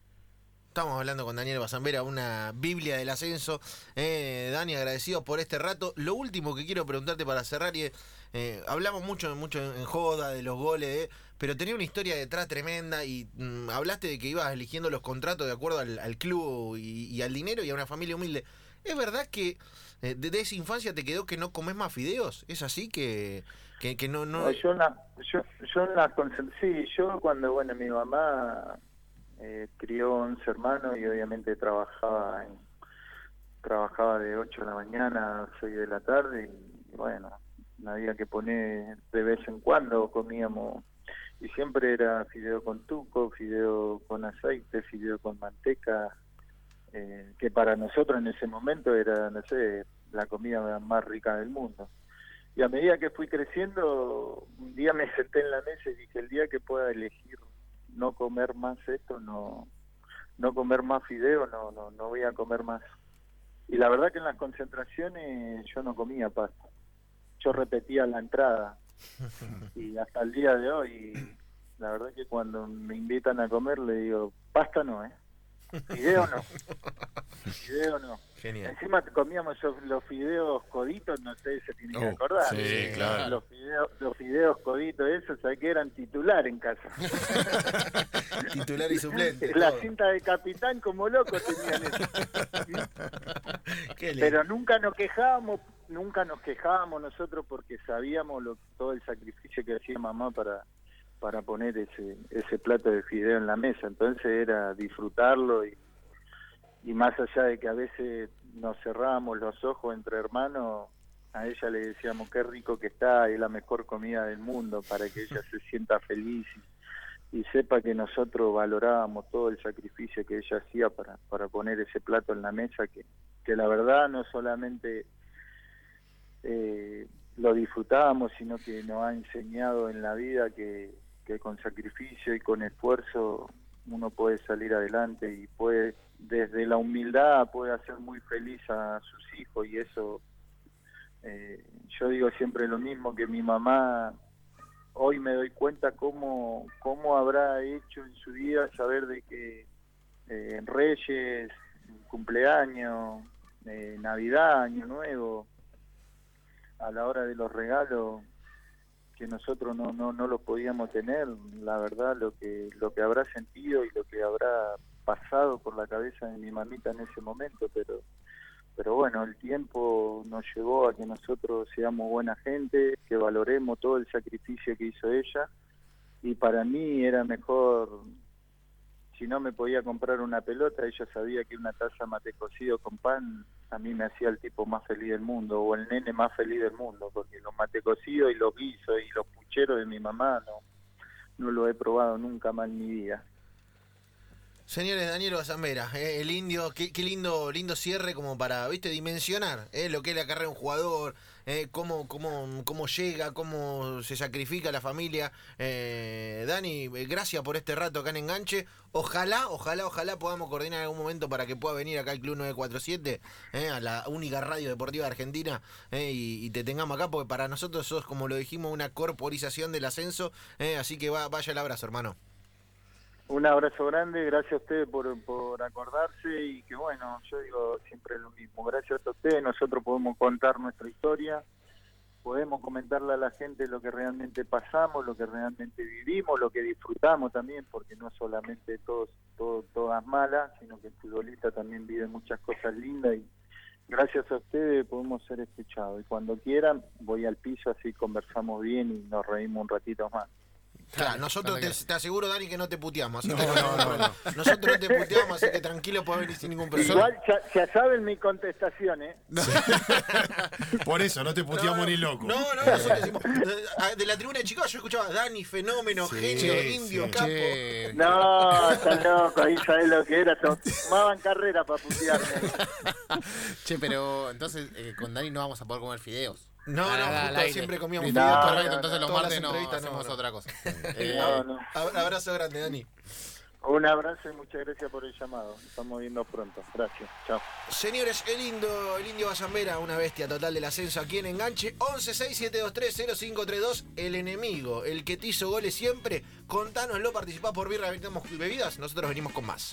Estamos 0.73 0.97
hablando 0.97 1.23
con 1.23 1.35
Daniel 1.35 1.59
Basambera, 1.59 2.01
una 2.01 2.51
Biblia 2.55 2.97
del 2.97 3.07
ascenso. 3.09 3.61
Eh, 3.95 4.49
Dani, 4.51 4.73
agradecido 4.73 5.23
por 5.23 5.39
este 5.39 5.59
rato. 5.59 5.93
Lo 5.97 6.15
último 6.15 6.55
que 6.55 6.65
quiero 6.65 6.83
preguntarte 6.83 7.27
para 7.27 7.43
cerrar, 7.43 7.75
y, 7.75 7.91
eh, 8.33 8.63
hablamos 8.67 9.03
mucho, 9.03 9.35
mucho 9.35 9.59
en 9.59 9.85
joda 9.85 10.31
de 10.31 10.41
los 10.41 10.57
goles, 10.57 10.89
eh, 10.89 11.09
pero 11.37 11.55
tenía 11.55 11.75
una 11.75 11.83
historia 11.83 12.15
detrás 12.15 12.47
tremenda 12.47 13.05
y 13.05 13.27
mm, 13.35 13.69
hablaste 13.69 14.07
de 14.07 14.17
que 14.17 14.29
ibas 14.29 14.51
eligiendo 14.51 14.89
los 14.89 15.01
contratos 15.01 15.45
de 15.45 15.53
acuerdo 15.53 15.77
al, 15.77 16.17
club 16.17 16.75
y, 16.75 17.21
al 17.21 17.35
dinero 17.35 17.63
y 17.63 17.69
a 17.69 17.75
una 17.75 17.85
familia 17.85 18.15
humilde. 18.15 18.43
¿Es 18.83 18.97
verdad 18.97 19.27
que 19.27 19.59
eh, 20.01 20.15
desde 20.17 20.39
esa 20.39 20.55
infancia 20.55 20.95
te 20.95 21.05
quedó 21.05 21.27
que 21.27 21.37
no 21.37 21.51
comes 21.51 21.75
más 21.75 21.93
fideos? 21.93 22.45
¿Es 22.47 22.63
así 22.63 22.89
que, 22.89 23.43
que, 23.79 23.95
que 23.95 24.09
no, 24.09 24.25
no... 24.25 24.45
no? 24.45 24.51
yo, 24.51 24.73
la, 24.73 24.97
yo, 25.31 25.43
yo 25.75 25.85
la 25.93 26.11
sí, 26.59 26.87
yo 26.97 27.19
cuando, 27.19 27.53
bueno, 27.53 27.75
mi 27.75 27.91
mamá 27.91 28.79
eh, 29.45 29.67
crió 29.75 30.13
11 30.13 30.49
hermanos 30.49 30.97
y 30.97 31.05
obviamente 31.05 31.57
trabajaba 31.57 32.45
en, 32.45 32.53
trabajaba 33.61 34.17
de 34.17 34.37
8 34.37 34.61
de 34.61 34.67
la 34.67 34.73
mañana 34.73 35.43
a 35.43 35.49
6 35.59 35.75
de 35.75 35.87
la 35.87 35.99
tarde 35.99 36.49
y 36.49 36.95
bueno, 36.95 37.29
había 37.85 38.15
que 38.15 38.25
poner 38.25 38.97
de 39.11 39.23
vez 39.23 39.45
en 39.49 39.59
cuando 39.59 40.09
comíamos 40.11 40.81
y 41.41 41.49
siempre 41.49 41.91
era 41.93 42.23
fideo 42.25 42.63
con 42.63 42.85
tuco, 42.85 43.31
fideo 43.31 44.01
con 44.07 44.23
aceite, 44.23 44.81
fideo 44.83 45.19
con 45.19 45.37
manteca, 45.39 46.15
eh, 46.93 47.33
que 47.37 47.51
para 47.51 47.75
nosotros 47.75 48.19
en 48.19 48.27
ese 48.27 48.47
momento 48.47 48.95
era, 48.95 49.29
no 49.29 49.41
sé, 49.41 49.83
la 50.13 50.25
comida 50.25 50.79
más 50.79 51.03
rica 51.03 51.35
del 51.35 51.49
mundo. 51.49 51.89
Y 52.55 52.61
a 52.61 52.69
medida 52.69 52.97
que 52.97 53.09
fui 53.09 53.27
creciendo, 53.27 54.47
un 54.57 54.73
día 54.73 54.93
me 54.93 55.13
senté 55.15 55.41
en 55.41 55.51
la 55.51 55.61
mesa 55.63 55.89
y 55.89 55.95
dije, 55.95 56.19
el 56.19 56.29
día 56.29 56.47
que 56.47 56.61
pueda 56.61 56.91
elegir 56.91 57.37
no 57.95 58.13
comer 58.13 58.55
más 58.55 58.77
esto, 58.87 59.19
no 59.19 59.67
no 60.37 60.53
comer 60.53 60.83
más 60.83 61.03
fideo, 61.03 61.47
no, 61.47 61.71
no, 61.71 61.91
no 61.91 62.09
voy 62.09 62.23
a 62.23 62.31
comer 62.31 62.63
más. 62.63 62.81
Y 63.67 63.77
la 63.77 63.89
verdad 63.89 64.11
que 64.11 64.17
en 64.17 64.25
las 64.25 64.35
concentraciones 64.35 65.65
yo 65.73 65.83
no 65.83 65.95
comía 65.95 66.29
pasta. 66.29 66.65
Yo 67.39 67.53
repetía 67.53 68.05
la 68.05 68.19
entrada. 68.19 68.77
Y 69.75 69.97
hasta 69.97 70.21
el 70.21 70.31
día 70.31 70.55
de 70.55 70.71
hoy, 70.71 71.35
la 71.79 71.91
verdad 71.91 72.13
que 72.13 72.25
cuando 72.27 72.67
me 72.67 72.95
invitan 72.95 73.39
a 73.39 73.49
comer 73.49 73.79
le 73.79 73.95
digo, 73.95 74.33
pasta 74.51 74.83
no, 74.83 75.03
¿eh? 75.03 75.11
Fideo 75.87 76.27
no. 76.27 76.43
Fideo 77.51 77.99
no. 77.99 78.19
Genial. 78.37 78.71
Encima 78.71 79.01
comíamos 79.01 79.57
los 79.85 80.03
fideos 80.03 80.63
coditos, 80.65 81.19
no 81.21 81.33
sé, 81.35 81.61
se 81.61 81.73
tienen 81.75 81.99
que 82.01 82.07
Oh, 82.07 82.11
acordar. 82.11 82.45
sí, 82.55 82.91
claro. 82.93 83.29
Los 83.29 83.43
fideos, 83.45 83.89
los 83.99 84.17
fideos 84.17 84.57
coditos, 84.59 85.07
esos, 85.09 85.39
¿sabes 85.39 85.59
que 85.59 85.69
eran 85.69 85.89
titular 85.91 86.45
en 86.45 86.59
casa? 86.59 86.89
Titular 88.53 88.91
y 88.91 88.97
suplente. 88.99 89.51
La 89.55 89.69
todo. 89.71 89.79
cinta 89.81 90.07
de 90.09 90.21
capitán 90.21 90.79
como 90.81 91.07
loco 91.09 91.37
tenían 91.39 91.83
eso. 91.83 92.03
Pero 94.19 94.43
nunca 94.43 94.79
nos 94.79 94.93
quejábamos, 94.95 95.61
nunca 95.87 96.25
nos 96.25 96.41
quejábamos 96.41 97.01
nosotros 97.01 97.45
porque 97.47 97.77
sabíamos 97.85 98.43
lo, 98.43 98.57
todo 98.77 98.91
el 98.91 99.01
sacrificio 99.05 99.63
que 99.63 99.75
hacía 99.75 99.97
mamá 99.99 100.31
para 100.31 100.63
para 101.23 101.41
poner 101.41 101.77
ese 101.77 102.17
ese 102.31 102.59
plato 102.59 102.91
de 102.91 103.01
fideo 103.01 103.37
en 103.37 103.47
la 103.47 103.55
mesa. 103.55 103.87
Entonces 103.87 104.25
era 104.25 104.73
disfrutarlo 104.73 105.65
y, 105.65 105.73
y 106.83 106.93
más 106.93 107.17
allá 107.17 107.43
de 107.43 107.57
que 107.57 107.69
a 107.69 107.73
veces 107.73 108.29
nos 108.55 108.75
cerrábamos 108.83 109.37
los 109.37 109.63
ojos 109.63 109.95
entre 109.95 110.17
hermanos, 110.17 110.89
a 111.31 111.47
ella 111.47 111.69
le 111.69 111.79
decíamos 111.79 112.29
qué 112.29 112.43
rico 112.43 112.77
que 112.77 112.87
está, 112.87 113.29
es 113.29 113.39
la 113.39 113.47
mejor 113.47 113.85
comida 113.85 114.25
del 114.25 114.39
mundo 114.39 114.81
para 114.81 115.07
que 115.07 115.23
ella 115.23 115.41
se 115.49 115.61
sienta 115.69 115.97
feliz 116.01 116.45
y, 117.31 117.43
sepa 117.53 117.81
que 117.81 117.95
nosotros 117.95 118.53
valorábamos 118.53 119.29
todo 119.31 119.47
el 119.47 119.57
sacrificio 119.61 120.25
que 120.25 120.39
ella 120.39 120.57
hacía 120.57 120.89
para, 120.89 121.17
para 121.29 121.47
poner 121.47 121.79
ese 121.79 122.01
plato 122.01 122.33
en 122.33 122.41
la 122.41 122.51
mesa, 122.51 122.85
que, 122.87 123.05
que 123.45 123.55
la 123.55 123.67
verdad 123.67 124.09
no 124.09 124.25
solamente 124.25 125.05
eh, 126.43 127.07
lo 127.37 127.53
disfrutábamos, 127.53 128.31
sino 128.37 128.57
que 128.57 128.83
nos 128.83 129.03
ha 129.03 129.13
enseñado 129.13 129.89
en 129.89 130.01
la 130.01 130.15
vida 130.15 130.49
que, 130.49 130.91
que 131.25 131.39
con 131.39 131.57
sacrificio 131.59 132.35
y 132.35 132.39
con 132.39 132.63
esfuerzo 132.63 133.49
uno 133.87 134.09
puede 134.09 134.37
salir 134.45 134.73
adelante 134.73 135.31
y 135.33 135.47
puede 135.47 135.95
desde 136.19 136.65
la 136.65 136.77
humildad 136.77 137.49
puede 137.51 137.73
hacer 137.73 137.99
muy 137.99 138.19
feliz 138.21 138.61
a 138.69 138.99
sus 139.01 139.39
hijos 139.39 139.67
y 139.67 139.77
eso 139.77 140.21
eh, 141.23 141.63
yo 141.99 142.09
digo 142.09 142.29
siempre 142.31 142.67
lo 142.67 142.77
mismo 142.77 143.15
que 143.15 143.27
mi 143.27 143.41
mamá 143.41 144.13
hoy 144.93 145.19
me 145.19 145.33
doy 145.33 145.49
cuenta 145.49 145.91
cómo 145.91 146.65
cómo 146.79 147.17
habrá 147.17 147.61
hecho 147.63 148.05
en 148.05 148.15
su 148.15 148.31
vida 148.31 148.69
saber 148.77 149.07
de 149.07 149.21
que 149.23 149.65
eh, 150.29 150.55
en 150.57 150.65
Reyes 150.65 151.51
cumpleaños 152.07 153.21
eh, 153.65 153.97
Navidad 153.99 154.63
Año 154.63 154.85
Nuevo 154.85 155.47
a 156.79 156.91
la 156.91 157.05
hora 157.05 157.25
de 157.25 157.35
los 157.35 157.51
regalos 157.51 158.21
que 159.17 159.27
nosotros 159.27 159.75
no, 159.75 159.91
no, 159.93 160.11
no 160.11 160.27
lo 160.27 160.39
podíamos 160.39 160.91
tener, 160.91 161.27
la 161.61 161.77
verdad 161.77 162.15
lo 162.17 162.31
que 162.37 162.69
lo 162.79 162.93
que 162.93 163.01
habrá 163.01 163.25
sentido 163.33 163.85
y 163.85 163.89
lo 163.95 164.03
que 164.03 164.23
habrá 164.23 164.75
pasado 165.05 165.59
por 165.59 165.77
la 165.77 165.87
cabeza 165.87 166.27
de 166.27 166.37
mi 166.37 166.51
mamita 166.51 166.91
en 166.91 167.01
ese 167.01 167.21
momento, 167.21 167.67
pero 167.73 168.01
pero 168.75 168.95
bueno, 168.95 169.23
el 169.23 169.35
tiempo 169.35 170.23
nos 170.25 170.43
llevó 170.55 170.87
a 170.89 170.95
que 170.95 171.05
nosotros 171.05 171.67
seamos 171.75 172.09
buena 172.09 172.35
gente, 172.37 172.95
que 173.07 173.15
valoremos 173.15 173.79
todo 173.79 173.97
el 173.97 174.07
sacrificio 174.11 174.75
que 174.75 174.87
hizo 174.87 175.11
ella 175.11 175.47
y 176.23 176.33
para 176.33 176.63
mí 176.63 177.05
era 177.05 177.23
mejor 177.23 178.01
si 179.17 179.27
no 179.27 179.39
me 179.39 179.53
podía 179.53 179.83
comprar 179.83 180.21
una 180.21 180.41
pelota, 180.41 180.85
ella 180.85 181.05
sabía 181.13 181.43
que 181.43 181.55
una 181.55 181.73
taza 181.73 182.05
mate 182.05 182.33
cocido 182.33 182.77
con 182.79 182.97
pan 182.97 183.45
a 183.69 183.79
mí 183.79 183.93
me 183.93 184.05
hacía 184.05 184.29
el 184.29 184.39
tipo 184.39 184.65
más 184.65 184.85
feliz 184.85 185.11
del 185.11 185.21
mundo 185.21 185.61
o 185.61 185.75
el 185.75 185.87
nene 185.89 186.13
más 186.13 186.35
feliz 186.35 186.61
del 186.61 186.73
mundo, 186.73 187.09
porque 187.13 187.39
los 187.41 187.55
mate 187.55 187.81
cocidos 187.81 188.31
y 188.31 188.35
los 188.35 188.55
guisos 188.55 188.95
y 189.03 189.09
los 189.15 189.25
pucheros 189.27 189.79
de 189.79 189.85
mi 189.85 189.99
mamá 189.99 190.43
no, 190.45 190.61
no 191.37 191.51
lo 191.51 191.67
he 191.67 191.73
probado 191.73 192.17
nunca 192.17 192.51
más 192.51 192.69
en 192.69 192.77
mi 192.77 192.87
vida. 192.87 193.23
Señores, 194.65 195.09
Daniel 195.09 195.33
Bazambera, 195.33 195.89
eh, 195.93 196.21
el 196.21 196.31
indio, 196.31 196.71
qué, 196.71 196.91
qué 196.93 197.03
lindo 197.03 197.51
lindo 197.51 197.75
cierre 197.75 198.13
como 198.13 198.37
para, 198.37 198.67
viste, 198.69 198.89
dimensionar 198.89 199.67
eh, 199.71 199.89
lo 199.89 200.01
que 200.01 200.11
es 200.11 200.15
la 200.15 200.25
carrera 200.25 200.43
de 200.43 200.49
un 200.49 200.55
jugador, 200.55 201.15
eh, 201.45 201.67
cómo, 201.71 202.07
cómo, 202.07 202.63
cómo 202.65 202.87
llega, 202.87 203.33
cómo 203.33 204.01
se 204.03 204.15
sacrifica 204.15 204.71
la 204.71 204.81
familia. 204.81 205.31
Eh, 205.59 206.45
Dani, 206.47 206.85
eh, 206.85 207.05
gracias 207.05 207.41
por 207.43 207.57
este 207.57 207.75
rato 207.75 207.99
acá 207.99 208.09
en 208.11 208.17
Enganche. 208.17 208.65
Ojalá, 208.91 209.47
ojalá, 209.49 209.85
ojalá 209.87 210.19
podamos 210.19 210.49
coordinar 210.49 210.79
en 210.79 210.83
algún 210.83 210.99
momento 210.99 211.27
para 211.29 211.45
que 211.45 211.55
pueda 211.55 211.75
venir 211.75 211.97
acá 211.97 212.11
al 212.11 212.19
Club 212.19 212.37
947, 212.37 213.21
eh, 213.53 213.69
a 213.69 213.79
la 213.79 214.03
única 214.07 214.39
radio 214.41 214.69
deportiva 214.69 215.05
de 215.05 215.11
Argentina, 215.11 215.61
eh, 215.91 216.11
y, 216.11 216.45
y 216.45 216.49
te 216.51 216.63
tengamos 216.63 216.95
acá, 216.95 217.09
porque 217.09 217.27
para 217.27 217.47
nosotros 217.47 217.87
sos, 217.87 218.05
como 218.05 218.27
lo 218.27 218.35
dijimos, 218.35 218.71
una 218.71 218.89
corporización 218.89 219.71
del 219.71 219.85
ascenso. 219.85 220.31
eh, 220.59 220.77
así 220.77 220.97
que 220.97 221.09
va, 221.09 221.27
vaya 221.29 221.51
el 221.51 221.57
abrazo, 221.57 221.85
hermano. 221.85 222.15
Un 223.27 223.45
abrazo 223.45 223.85
grande, 223.85 224.25
gracias 224.25 224.53
a 224.53 224.57
ustedes 224.57 224.87
por, 224.89 225.19
por 225.23 225.63
acordarse 225.63 226.45
y 226.45 226.61
que 226.63 226.75
bueno, 226.75 227.21
yo 227.31 227.39
digo 227.39 227.79
siempre 227.87 228.19
lo 228.19 228.31
mismo, 228.31 228.63
gracias 228.65 229.05
a 229.07 229.11
ustedes 229.11 229.41
nosotros 229.41 229.81
podemos 229.83 230.17
contar 230.17 230.59
nuestra 230.59 230.89
historia, 230.89 231.41
podemos 232.21 232.59
comentarle 232.61 233.13
a 233.13 233.17
la 233.17 233.31
gente 233.31 233.67
lo 233.67 233.81
que 233.81 233.91
realmente 233.91 234.43
pasamos, 234.43 235.05
lo 235.05 235.15
que 235.15 235.25
realmente 235.25 235.83
vivimos, 235.83 236.39
lo 236.39 236.49
que 236.49 236.61
disfrutamos 236.61 237.31
también, 237.31 237.65
porque 237.71 237.95
no 237.95 238.11
solamente 238.11 238.77
todos, 238.79 239.09
todo, 239.37 239.63
todas 239.73 240.05
malas, 240.05 240.51
sino 240.59 240.79
que 240.79 240.87
el 240.87 240.93
futbolista 240.93 241.49
también 241.49 241.87
vive 241.87 242.07
muchas 242.07 242.39
cosas 242.41 242.75
lindas 242.75 243.15
y 243.15 243.25
gracias 243.87 244.29
a 244.31 244.35
ustedes 244.35 244.85
podemos 244.85 245.23
ser 245.25 245.39
escuchados 245.39 246.01
y 246.01 246.03
cuando 246.03 246.37
quieran 246.37 246.83
voy 246.99 247.25
al 247.25 247.37
piso 247.37 247.69
así 247.69 247.93
conversamos 247.93 248.61
bien 248.61 248.91
y 248.91 249.09
nos 249.09 249.25
reímos 249.25 249.61
un 249.63 249.69
ratito 249.69 250.09
más. 250.09 250.27
Claro, 250.95 251.19
nosotros 251.19 251.59
te, 251.87 251.93
aseguro, 251.93 252.27
Dani, 252.27 252.47
que 252.47 252.57
no 252.57 252.69
te 252.69 252.77
puteamos. 252.77 253.19
así 253.25 253.27
No, 253.29 253.35
que- 253.37 253.45
no, 253.61 253.77
no, 253.77 253.97
no. 253.97 254.13
Nosotros 254.35 254.73
no 254.73 254.87
te 254.87 254.93
puteamos, 254.95 255.41
así 255.41 255.51
que 255.51 255.59
tranquilo, 255.59 256.05
puedes 256.05 256.21
venir 256.21 256.37
sin 256.37 256.51
ningún 256.51 256.69
problema. 256.69 256.93
Igual 256.93 257.17
ya, 257.27 257.41
ya 257.53 257.73
saben 257.73 258.03
mi 258.03 258.15
contestación, 258.17 259.01
¿eh? 259.01 259.15
Por 260.85 261.01
eso, 261.01 261.23
no 261.23 261.33
te 261.33 261.43
puteamos 261.43 261.79
no, 261.79 261.85
ni 261.85 261.97
loco. 261.97 262.25
No, 262.27 262.35
no, 262.55 262.65
nosotros 262.65 262.99
decimos, 262.99 263.23
de, 263.23 263.95
de 263.97 264.05
la 264.05 264.17
tribuna 264.17 264.39
de 264.39 264.45
Chicago 264.45 264.67
yo 264.67 264.77
escuchaba 264.79 265.09
Dani, 265.09 265.43
fenómeno, 265.43 266.07
Sí, 266.07 266.15
genio, 266.19 266.53
sí. 266.61 266.67
indio, 266.75 267.09
capo. 267.11 267.27
No, 267.95 268.71
está 268.71 268.95
loco, 269.01 269.41
ahí 269.43 269.57
sabés 269.65 269.87
lo 269.87 270.05
que 270.05 270.21
era. 270.21 270.37
Tomaban 270.39 271.17
carrera 271.19 271.63
para 271.63 271.81
putearme. 271.81 272.25
che, 273.65 273.79
pero 273.79 274.29
entonces 274.31 274.69
eh, 274.75 274.93
con 274.97 275.13
Dani 275.13 275.31
no 275.31 275.39
vamos 275.41 275.61
a 275.61 275.65
poder 275.65 275.81
comer 275.81 275.99
fideos. 275.99 276.49
No, 276.65 276.97
no, 276.97 277.05
justo 277.27 277.41
siempre 277.53 277.77
comíamos 277.79 278.09
fideos, 278.09 278.25
No, 278.25 278.55
las- 278.55 278.73
entonces 278.75 278.99
los 279.01 279.11
martes 279.11 279.41
no 279.41 279.51
hacemos 279.71 280.05
no. 280.07 280.13
otra 280.13 280.31
cosa. 280.31 280.49
No, 280.65 280.71
Eh, 280.95 281.19
Abrazo 281.95 282.33
grande, 282.33 282.59
Dani. 282.61 282.85
Un 283.65 283.85
abrazo 283.87 284.29
y 284.29 284.33
muchas 284.33 284.65
gracias 284.65 284.91
por 284.91 285.05
el 285.05 285.13
llamado. 285.17 285.55
Estamos 285.65 286.01
viendo 286.01 286.25
pronto. 286.25 286.61
Gracias. 286.73 287.09
Chao. 287.25 287.41
Señores, 287.69 288.21
el 288.27 288.41
indio, 288.41 288.97
el 288.97 289.07
indio 289.07 289.27
Bazambera, 289.27 289.79
una 289.79 289.95
bestia 289.95 290.27
total 290.27 290.53
del 290.53 290.65
ascenso 290.65 290.99
aquí 290.99 291.19
en 291.19 291.27
Enganche. 291.27 291.73
1167230532, 291.77 293.85
el 293.95 294.15
enemigo, 294.15 294.83
el 294.83 295.05
que 295.05 295.15
te 295.15 295.27
hizo 295.27 295.47
goles 295.49 295.73
siempre. 295.73 296.25
Contanoslo, 296.45 297.13
participá 297.13 297.53
por 297.53 297.69
Birra 297.69 297.89
Bebidas. 298.31 298.79
Nosotros 298.79 299.07
venimos 299.07 299.31
con 299.31 299.45
más. 299.45 299.71